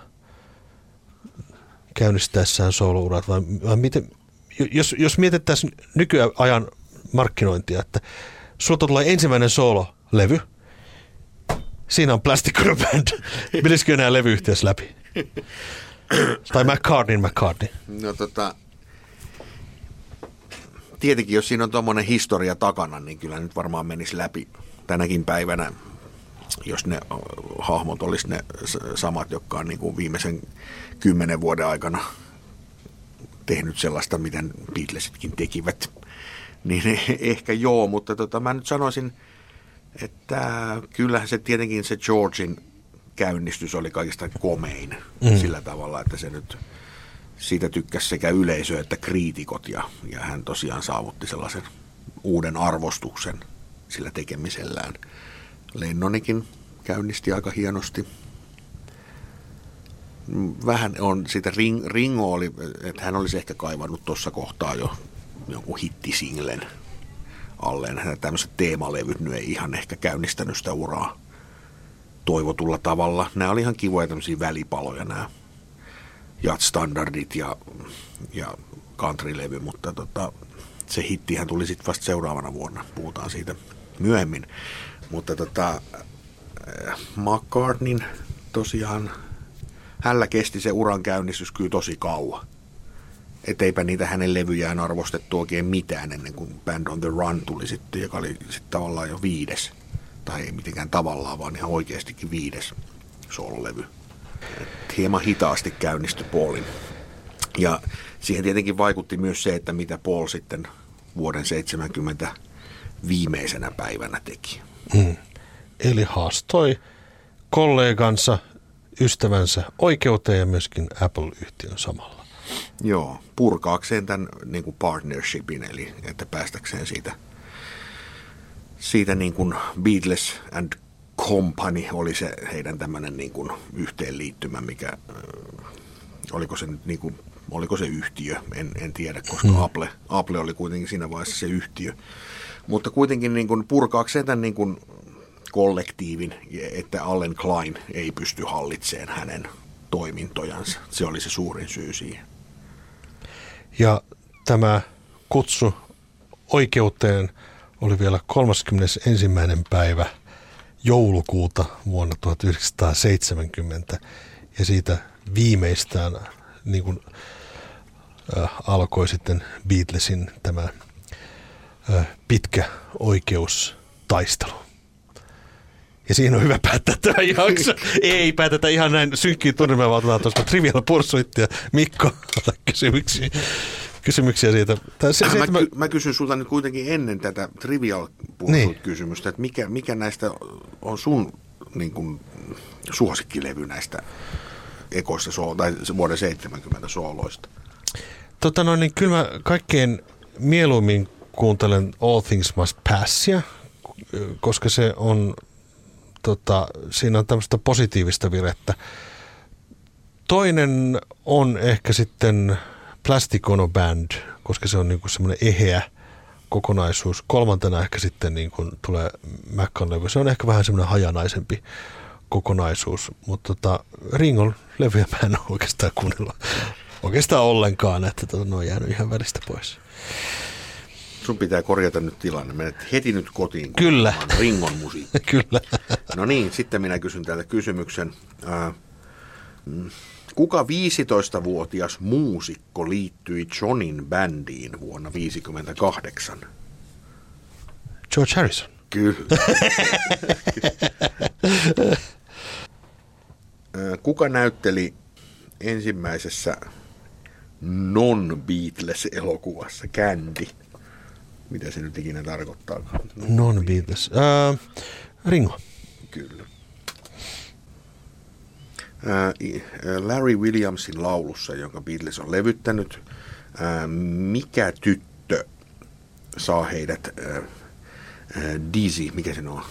käynnistäessään 1.94 2.72
soolourat 2.72 3.28
vai, 3.28 3.40
vai 3.64 3.76
miten, 3.76 4.08
jos, 4.72 4.94
jos 4.98 5.18
mietittäisiin 5.18 5.72
nykyajan 5.94 6.68
markkinointia, 7.12 7.80
että 7.80 8.00
sulla 8.58 8.78
tulee 8.78 9.12
ensimmäinen 9.12 9.50
soololevy, 9.50 10.40
siinä 11.88 12.14
on 12.14 12.20
Plastic 12.20 12.60
Ono 12.60 12.76
Band. 12.76 13.08
Menisikö 13.62 13.94
enää 13.94 14.12
levyyhtiössä 14.12 14.66
läpi? 14.66 14.94
tai 16.52 16.64
McCartney, 16.64 17.16
McCartney. 17.16 17.68
No 17.88 18.12
tota, 18.12 18.54
tietenkin 21.00 21.34
jos 21.34 21.48
siinä 21.48 21.64
on 21.64 21.70
tuommoinen 21.70 22.04
historia 22.04 22.54
takana, 22.54 23.00
niin 23.00 23.18
kyllä 23.18 23.40
nyt 23.40 23.56
varmaan 23.56 23.86
menisi 23.86 24.18
läpi 24.18 24.48
tänäkin 24.86 25.24
päivänä, 25.24 25.72
jos 26.64 26.86
ne 26.86 27.00
hahmot 27.58 28.02
olisi 28.02 28.28
ne 28.28 28.44
samat, 28.94 29.30
jotka 29.30 29.58
on 29.58 29.66
niin 29.66 29.78
kuin 29.78 29.96
viimeisen 29.96 30.40
kymmenen 31.00 31.40
vuoden 31.40 31.66
aikana 31.66 32.04
tehnyt 33.46 33.78
sellaista, 33.78 34.18
miten 34.18 34.50
Beatlesitkin 34.74 35.32
tekivät. 35.36 35.90
Niin 36.64 37.00
ehkä 37.20 37.52
joo, 37.52 37.86
mutta 37.86 38.16
tota, 38.16 38.40
mä 38.40 38.54
nyt 38.54 38.66
sanoisin, 38.66 39.12
että 40.02 40.42
kyllähän 40.92 41.28
se 41.28 41.38
tietenkin 41.38 41.84
se 41.84 41.96
Georgin 41.96 42.60
käynnistys 43.16 43.74
oli 43.74 43.90
kaikista 43.90 44.28
komein 44.28 44.96
mm. 45.20 45.36
sillä 45.38 45.60
tavalla, 45.60 46.00
että 46.00 46.16
se 46.16 46.30
nyt 46.30 46.58
siitä 47.38 47.68
tykkäsi 47.68 48.08
sekä 48.08 48.28
yleisö 48.28 48.80
että 48.80 48.96
kriitikot 48.96 49.68
ja, 49.68 49.82
ja 50.12 50.20
hän 50.20 50.44
tosiaan 50.44 50.82
saavutti 50.82 51.26
sellaisen 51.26 51.62
uuden 52.22 52.56
arvostuksen 52.56 53.40
sillä 53.88 54.10
tekemisellään. 54.10 54.94
Lennonikin 55.74 56.44
käynnisti 56.84 57.32
aika 57.32 57.50
hienosti 57.50 58.06
vähän 60.66 60.94
on 61.00 61.26
sitä 61.26 61.52
ring, 61.56 61.86
Ringo 61.86 62.32
oli, 62.32 62.50
että 62.82 63.02
hän 63.02 63.16
olisi 63.16 63.36
ehkä 63.36 63.54
kaivannut 63.54 64.04
tuossa 64.04 64.30
kohtaa 64.30 64.74
jo 64.74 64.92
jonkun 65.48 65.78
hittisinglen 65.78 66.66
alleen. 67.58 67.98
Hän 67.98 68.20
tämmöiset 68.20 68.56
teemalevyt 68.56 69.20
nyt 69.20 69.34
ei 69.34 69.50
ihan 69.50 69.74
ehkä 69.74 69.96
käynnistänyt 69.96 70.56
sitä 70.56 70.72
uraa 70.72 71.20
toivotulla 72.24 72.78
tavalla. 72.78 73.30
Nämä 73.34 73.50
oli 73.50 73.60
ihan 73.60 73.76
kivoja 73.76 74.08
tämmöisiä 74.08 74.38
välipaloja 74.38 75.04
nämä 75.04 75.30
jat-standardit 76.42 77.36
ja, 77.36 77.56
ja 78.32 78.54
country-levy, 78.98 79.58
mutta 79.60 79.92
tota, 79.92 80.32
se 80.86 81.02
hittihän 81.02 81.46
tuli 81.46 81.66
sitten 81.66 81.86
vasta 81.86 82.04
seuraavana 82.04 82.52
vuonna. 82.52 82.84
Puhutaan 82.94 83.30
siitä 83.30 83.54
myöhemmin. 83.98 84.46
Mutta 85.12 85.36
tota, 85.36 85.80
McCartneyn 87.16 88.04
tosiaan 88.52 89.10
Hällä 90.02 90.26
kesti 90.26 90.60
se 90.60 90.72
uran 90.72 91.02
käynnistys 91.02 91.52
kyllä 91.52 91.70
tosi 91.70 91.96
kauan. 91.98 92.46
Että 93.44 93.64
eipä 93.64 93.84
niitä 93.84 94.06
hänen 94.06 94.34
levyjään 94.34 94.80
arvostettu 94.80 95.40
oikein 95.40 95.64
mitään 95.64 96.12
ennen 96.12 96.34
kuin 96.34 96.60
Band 96.64 96.86
on 96.86 97.00
the 97.00 97.08
Run 97.08 97.42
tuli 97.46 97.66
sitten, 97.66 98.02
joka 98.02 98.18
oli 98.18 98.28
sitten 98.28 98.70
tavallaan 98.70 99.08
jo 99.08 99.22
viides. 99.22 99.70
Tai 100.24 100.42
ei 100.42 100.52
mitenkään 100.52 100.90
tavallaan, 100.90 101.38
vaan 101.38 101.56
ihan 101.56 101.70
oikeastikin 101.70 102.30
viides 102.30 102.74
soololevy. 103.30 103.84
Hieman 104.96 105.20
hitaasti 105.20 105.70
käynnistyi 105.70 106.26
Paulin. 106.32 106.64
Ja 107.58 107.80
siihen 108.20 108.44
tietenkin 108.44 108.78
vaikutti 108.78 109.16
myös 109.16 109.42
se, 109.42 109.54
että 109.54 109.72
mitä 109.72 109.98
Paul 109.98 110.26
sitten 110.26 110.68
vuoden 111.16 111.44
70 111.44 112.34
viimeisenä 113.08 113.70
päivänä 113.70 114.20
teki. 114.24 114.60
Hmm. 114.94 115.16
Eli 115.80 116.02
haastoi 116.02 116.78
kollegansa 117.50 118.38
ystävänsä 119.00 119.62
oikeuteen 119.78 120.38
ja 120.38 120.46
myöskin 120.46 120.88
Apple-yhtiön 121.00 121.78
samalla. 121.78 122.26
Joo, 122.80 123.18
purkaakseen 123.36 124.06
tämän 124.06 124.28
niin 124.44 124.64
kuin 124.64 124.76
partnershipin, 124.78 125.64
eli 125.64 125.94
että 126.02 126.26
päästäkseen 126.26 126.86
siitä, 126.86 127.12
siitä 128.78 129.14
niin 129.14 129.32
kuin 129.32 129.54
Beatles 129.82 130.32
and 130.52 130.72
Company 131.18 131.84
oli 131.92 132.14
se 132.14 132.34
heidän 132.52 132.78
tämmöinen 132.78 133.16
niin 133.16 133.30
kuin 133.30 133.50
yhteenliittymä, 133.72 134.60
mikä, 134.60 134.88
äh, 134.88 135.16
oliko 136.32 136.56
se 136.56 136.66
nyt 136.66 136.86
niin 136.86 136.98
kuin, 136.98 137.18
oliko 137.50 137.76
se 137.76 137.86
yhtiö, 137.86 138.36
en, 138.54 138.70
en 138.80 138.92
tiedä, 138.92 139.22
koska 139.28 139.48
hmm. 139.48 139.62
Apple, 139.62 139.88
Apple 140.08 140.38
oli 140.38 140.54
kuitenkin 140.54 140.88
siinä 140.88 141.10
vaiheessa 141.10 141.38
se 141.38 141.46
yhtiö. 141.46 141.92
Mutta 142.66 142.90
kuitenkin 142.90 143.34
niin 143.34 143.48
kuin 143.48 143.64
purkaakseen 143.64 144.26
tämän 144.26 144.40
niin 144.40 144.54
kuin 144.54 144.80
kollektiivin, 145.52 146.34
että 146.72 147.04
Allen 147.04 147.34
Klein 147.34 147.78
ei 147.94 148.12
pysty 148.12 148.44
hallitseen 148.46 149.08
hänen 149.08 149.48
toimintojansa. 149.90 150.80
Se 150.90 151.06
oli 151.06 151.20
se 151.20 151.30
suurin 151.30 151.68
syy 151.68 151.92
siihen. 151.92 152.26
Ja 153.78 154.02
tämä 154.44 154.80
kutsu 155.28 155.74
oikeuteen 156.52 157.30
oli 157.80 157.98
vielä 157.98 158.20
31. 158.26 159.28
päivä 159.70 160.06
joulukuuta 160.84 161.64
vuonna 161.86 162.16
1970 162.20 163.98
ja 164.58 164.64
siitä 164.64 164.98
viimeistään 165.34 166.12
niin 166.64 166.84
kuin, 166.84 167.00
äh, 168.38 168.50
alkoi 168.66 169.08
sitten 169.08 169.44
Beatlesin 169.68 170.30
tämä 170.42 170.68
pitkä 172.28 172.64
oikeustaistelu. 172.98 174.52
Ja 176.08 176.14
siinä 176.14 176.36
on 176.36 176.42
hyvä 176.42 176.58
päättää 176.62 176.94
tämä 177.00 177.22
jakso. 177.48 177.74
Ei 178.02 178.32
päätetä 178.32 178.68
ihan 178.68 178.92
näin 178.92 179.16
synkkiin 179.16 179.54
tunnelmiin, 179.54 179.88
vaan 179.90 179.98
otetaan 179.98 180.20
tuosta 180.20 180.42
Trivial 180.44 180.82
Pursuit 180.86 181.28
ja 181.38 181.48
Mikko 181.72 182.10
kysymyksiä, 182.64 183.28
kysymyksiä 184.02 184.52
siitä. 184.52 184.76
Tai 184.98 185.14
se, 185.14 185.24
Mä, 185.24 185.30
se, 185.30 185.38
mä, 185.52 185.58
ky- 185.58 185.68
mä 185.74 185.88
kysyn 185.88 186.14
sulta 186.14 186.36
nyt 186.36 186.48
kuitenkin 186.48 186.92
ennen 186.92 187.20
tätä 187.20 187.48
trivial 187.60 188.06
Niin. 188.46 188.74
kysymystä, 188.74 189.28
että 189.28 189.40
mikä, 189.40 189.68
mikä 189.68 189.94
näistä 189.94 190.30
on 190.82 190.98
sun 190.98 191.32
niin 191.74 191.90
kuin, 191.90 192.20
suosikkilevy 192.92 193.66
näistä 193.66 194.02
ekoista 194.92 195.30
sool- 195.30 195.54
tai 195.54 195.74
vuoden 195.96 196.18
70 196.18 196.88
sooloista? 196.88 197.48
tota 198.40 198.64
noin, 198.64 198.80
niin 198.80 198.94
kyllä 198.94 199.16
mä 199.16 199.26
kaikkein 199.42 200.02
mieluimmin 200.38 201.08
kuuntelen 201.36 201.94
All 202.00 202.20
Things 202.20 202.56
Must 202.56 202.76
Passia, 202.88 203.42
koska 204.40 204.68
se 204.68 204.94
on, 204.96 205.34
tota, 206.22 206.68
siinä 206.90 207.18
on 207.18 207.26
tämmöistä 207.26 207.58
positiivista 207.58 208.30
virettä. 208.30 208.74
Toinen 210.28 211.00
on 211.26 211.58
ehkä 211.58 211.92
sitten 211.92 212.58
Plastic 213.06 213.50
Ono 213.50 213.68
Band, 213.68 214.10
koska 214.42 214.68
se 214.68 214.78
on 214.78 214.88
niinku 214.88 215.08
semmoinen 215.08 215.48
eheä 215.48 215.82
kokonaisuus. 216.48 217.24
Kolmantena 217.26 217.80
ehkä 217.80 217.98
sitten 217.98 218.34
niin 218.34 218.50
kuin 218.50 218.70
tulee 218.86 219.10
Mackan 219.54 219.90
levy. 219.90 220.08
Se 220.08 220.18
on 220.18 220.28
ehkä 220.28 220.46
vähän 220.46 220.64
semmoinen 220.64 220.88
hajanaisempi 220.88 221.62
kokonaisuus, 222.28 223.12
mutta 223.26 223.54
tota, 223.54 223.84
Ringon 224.12 224.54
levyjä 224.78 225.06
mä 225.12 225.18
en 225.24 225.36
oikeastaan 225.50 225.92
kuunnella 225.94 226.34
oikeastaan 227.02 227.42
ollenkaan, 227.42 228.04
että 228.04 228.26
tota, 228.26 228.44
ne 228.44 228.56
on 228.56 228.66
jäänyt 228.66 228.90
ihan 228.90 229.10
välistä 229.10 229.40
pois. 229.48 229.78
Sun 231.22 231.38
pitää 231.38 231.62
korjata 231.62 232.00
nyt 232.00 232.18
tilanne. 232.18 232.54
Menet 232.54 232.92
heti 232.92 233.12
nyt 233.12 233.26
kotiin. 233.34 233.72
Kyllä. 233.72 234.14
Ringon 234.38 234.76
musiikki. 234.76 235.18
Kyllä. 235.30 235.60
No 236.16 236.24
niin, 236.24 236.52
sitten 236.52 236.82
minä 236.82 236.98
kysyn 236.98 237.24
täältä 237.24 237.44
kysymyksen. 237.44 238.12
Ää, 238.46 238.74
mm, 239.66 239.90
Kuka 240.34 240.62
15-vuotias 240.62 242.00
muusikko 242.00 242.88
liittyi 242.88 243.46
Johnin 243.60 244.06
bändiin 244.06 244.80
vuonna 244.80 245.10
1958? 245.10 246.38
George 248.14 248.32
Harrison. 248.36 248.68
Kyllä. 248.90 249.16
Ää, 253.74 253.96
Kuka 254.02 254.28
näytteli 254.28 254.94
ensimmäisessä 255.60 256.56
non-Beatles-elokuvassa 257.60 259.88
Candy? 259.88 260.46
Mitä 261.52 261.70
se 261.70 261.80
nyt 261.80 261.98
ikinä 261.98 262.22
tarkoittaa? 262.22 262.80
Non-Beatles. 263.28 264.10
Uh, 264.12 264.58
Ringo. 265.26 265.58
Kyllä. 266.10 266.44
Larry 269.98 270.36
Williamsin 270.36 271.02
laulussa, 271.02 271.54
jonka 271.54 271.80
Beatles 271.80 272.18
on 272.18 272.32
levyttänyt, 272.32 273.00
mikä 274.16 274.72
tyttö 274.80 275.44
saa 276.36 276.64
heidät 276.64 277.08
dizzy, 278.74 279.10
mikä 279.14 279.34
se 279.34 279.48
on? 279.48 279.62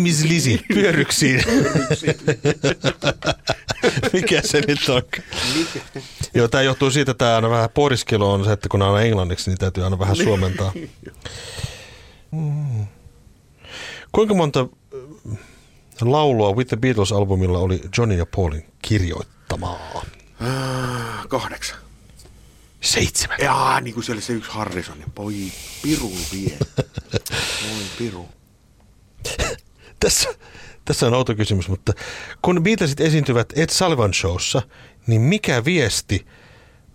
Miss 0.00 0.24
Lizzy, 0.24 0.58
pyöryksiin. 0.74 1.44
Mikä 4.12 4.42
se 4.44 4.62
nyt 4.68 4.88
on? 4.88 5.02
Mikä? 5.54 5.80
Joo, 6.34 6.48
tämä 6.48 6.62
johtuu 6.62 6.90
siitä, 6.90 7.10
että 7.10 7.24
tämä 7.24 7.34
aina 7.36 7.50
vähän 7.50 7.70
pohdiskelu 7.70 8.30
on 8.30 8.44
se, 8.44 8.52
että 8.52 8.68
kun 8.68 8.82
on 8.82 9.02
englanniksi, 9.02 9.50
niin 9.50 9.58
täytyy 9.58 9.84
aina 9.84 9.98
vähän 9.98 10.16
suomentaa. 10.16 10.72
Mm. 12.30 12.86
Kuinka 14.12 14.34
monta 14.34 14.60
äh, 14.60 15.38
laulua 16.00 16.52
With 16.52 16.68
the 16.68 16.76
Beatles-albumilla 16.76 17.58
oli 17.58 17.80
Johnny 17.98 18.16
ja 18.16 18.26
Paulin 18.26 18.64
kirjoittamaa? 18.82 20.04
Ah, 20.40 21.28
Kahdeksan. 21.28 21.78
Seitsemän. 22.80 23.38
Jaa, 23.42 23.80
niin 23.80 23.94
kuin 23.94 24.04
se 24.04 24.12
oli 24.12 24.20
se 24.20 24.32
yksi 24.32 24.50
Harrison. 24.50 25.04
Voi 25.16 25.34
piru 25.82 26.12
vie. 26.32 26.58
Voi 27.64 27.84
piru. 27.98 28.28
Tässä, 30.00 30.28
tässä 30.84 31.06
on 31.06 31.14
outo 31.14 31.34
kysymys, 31.34 31.68
mutta 31.68 31.92
kun 32.42 32.62
Beatlesit 32.62 33.00
esiintyvät 33.00 33.52
Ed 33.56 33.68
Sullivan 33.70 34.14
Showssa, 34.14 34.62
niin 35.06 35.20
mikä 35.20 35.64
viesti 35.64 36.26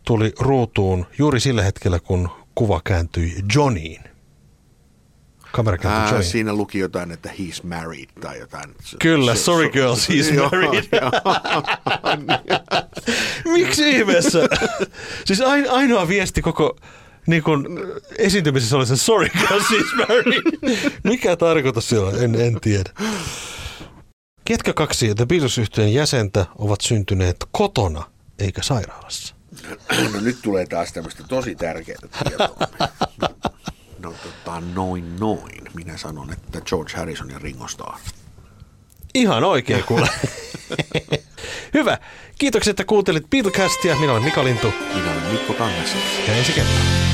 tuli 0.05 0.33
ruutuun 0.39 1.05
juuri 1.17 1.39
sillä 1.39 1.63
hetkellä, 1.63 1.99
kun 1.99 2.29
kuva 2.55 2.81
kääntyi 2.83 3.35
Johnnyin? 3.55 4.01
Kamera 5.51 5.77
kääntyi 5.77 5.99
Ää, 6.01 6.07
Johnnyin. 6.07 6.31
siinä 6.31 6.53
luki 6.53 6.79
jotain, 6.79 7.11
että 7.11 7.29
he's 7.39 7.67
married 7.67 8.09
tai 8.21 8.39
jotain. 8.39 8.75
Kyllä, 8.99 9.35
sorry 9.35 9.65
se- 9.65 9.71
girls, 9.71 10.09
he's 10.09 10.33
Joo, 10.35 10.49
married. 10.49 10.83
joo. 11.01 11.11
Miksi 13.53 13.89
ihmeessä? 13.91 14.39
siis 15.25 15.41
ain, 15.41 15.69
ainoa 15.71 16.07
viesti 16.07 16.41
koko 16.41 16.75
niin 17.27 17.43
kun, 17.43 17.79
esiintymisessä 18.17 18.75
oli 18.75 18.85
se 18.85 18.97
sorry 18.97 19.27
he's 19.27 19.95
married. 19.97 20.43
Mikä 21.03 21.35
tarkoitus 21.35 21.89
sillä 21.89 22.07
on? 22.07 22.23
En, 22.23 22.35
en 22.35 22.59
tiedä. 22.61 22.89
Ketkä 24.45 24.73
kaksi 24.73 25.15
The 25.15 25.25
beatles 25.25 25.59
jäsentä 25.93 26.45
ovat 26.57 26.81
syntyneet 26.81 27.37
kotona 27.51 28.03
eikä 28.39 28.61
sairaalassa? 28.61 29.35
No 30.13 30.19
nyt 30.21 30.37
tulee 30.41 30.65
taas 30.65 30.93
tämmöistä 30.93 31.23
tosi 31.27 31.55
tärkeää 31.55 31.97
tietoa. 32.23 32.57
No 33.99 34.13
tota, 34.23 34.61
noin 34.73 35.15
noin. 35.19 35.61
Minä 35.73 35.97
sanon, 35.97 36.33
että 36.33 36.61
George 36.61 36.93
Harrison 36.97 37.29
ja 37.29 37.39
Ringo 37.39 37.67
Starr. 37.67 37.99
Ihan 39.15 39.43
oikein 39.43 39.83
kuule. 39.83 40.09
Hyvä. 41.73 41.97
Kiitoksia, 42.37 42.71
että 42.71 42.85
kuuntelit 42.85 43.29
Beatlecastia. 43.29 43.95
Minä 43.95 44.11
olen 44.11 44.23
Mika 44.23 44.43
Lintu 44.43 44.73
Minä 44.95 45.11
olen 45.11 45.31
Mikko 45.31 45.53
Kangas. 45.53 45.95
ja 46.27 46.33
ensi 46.33 46.51
kertaa. 46.51 47.12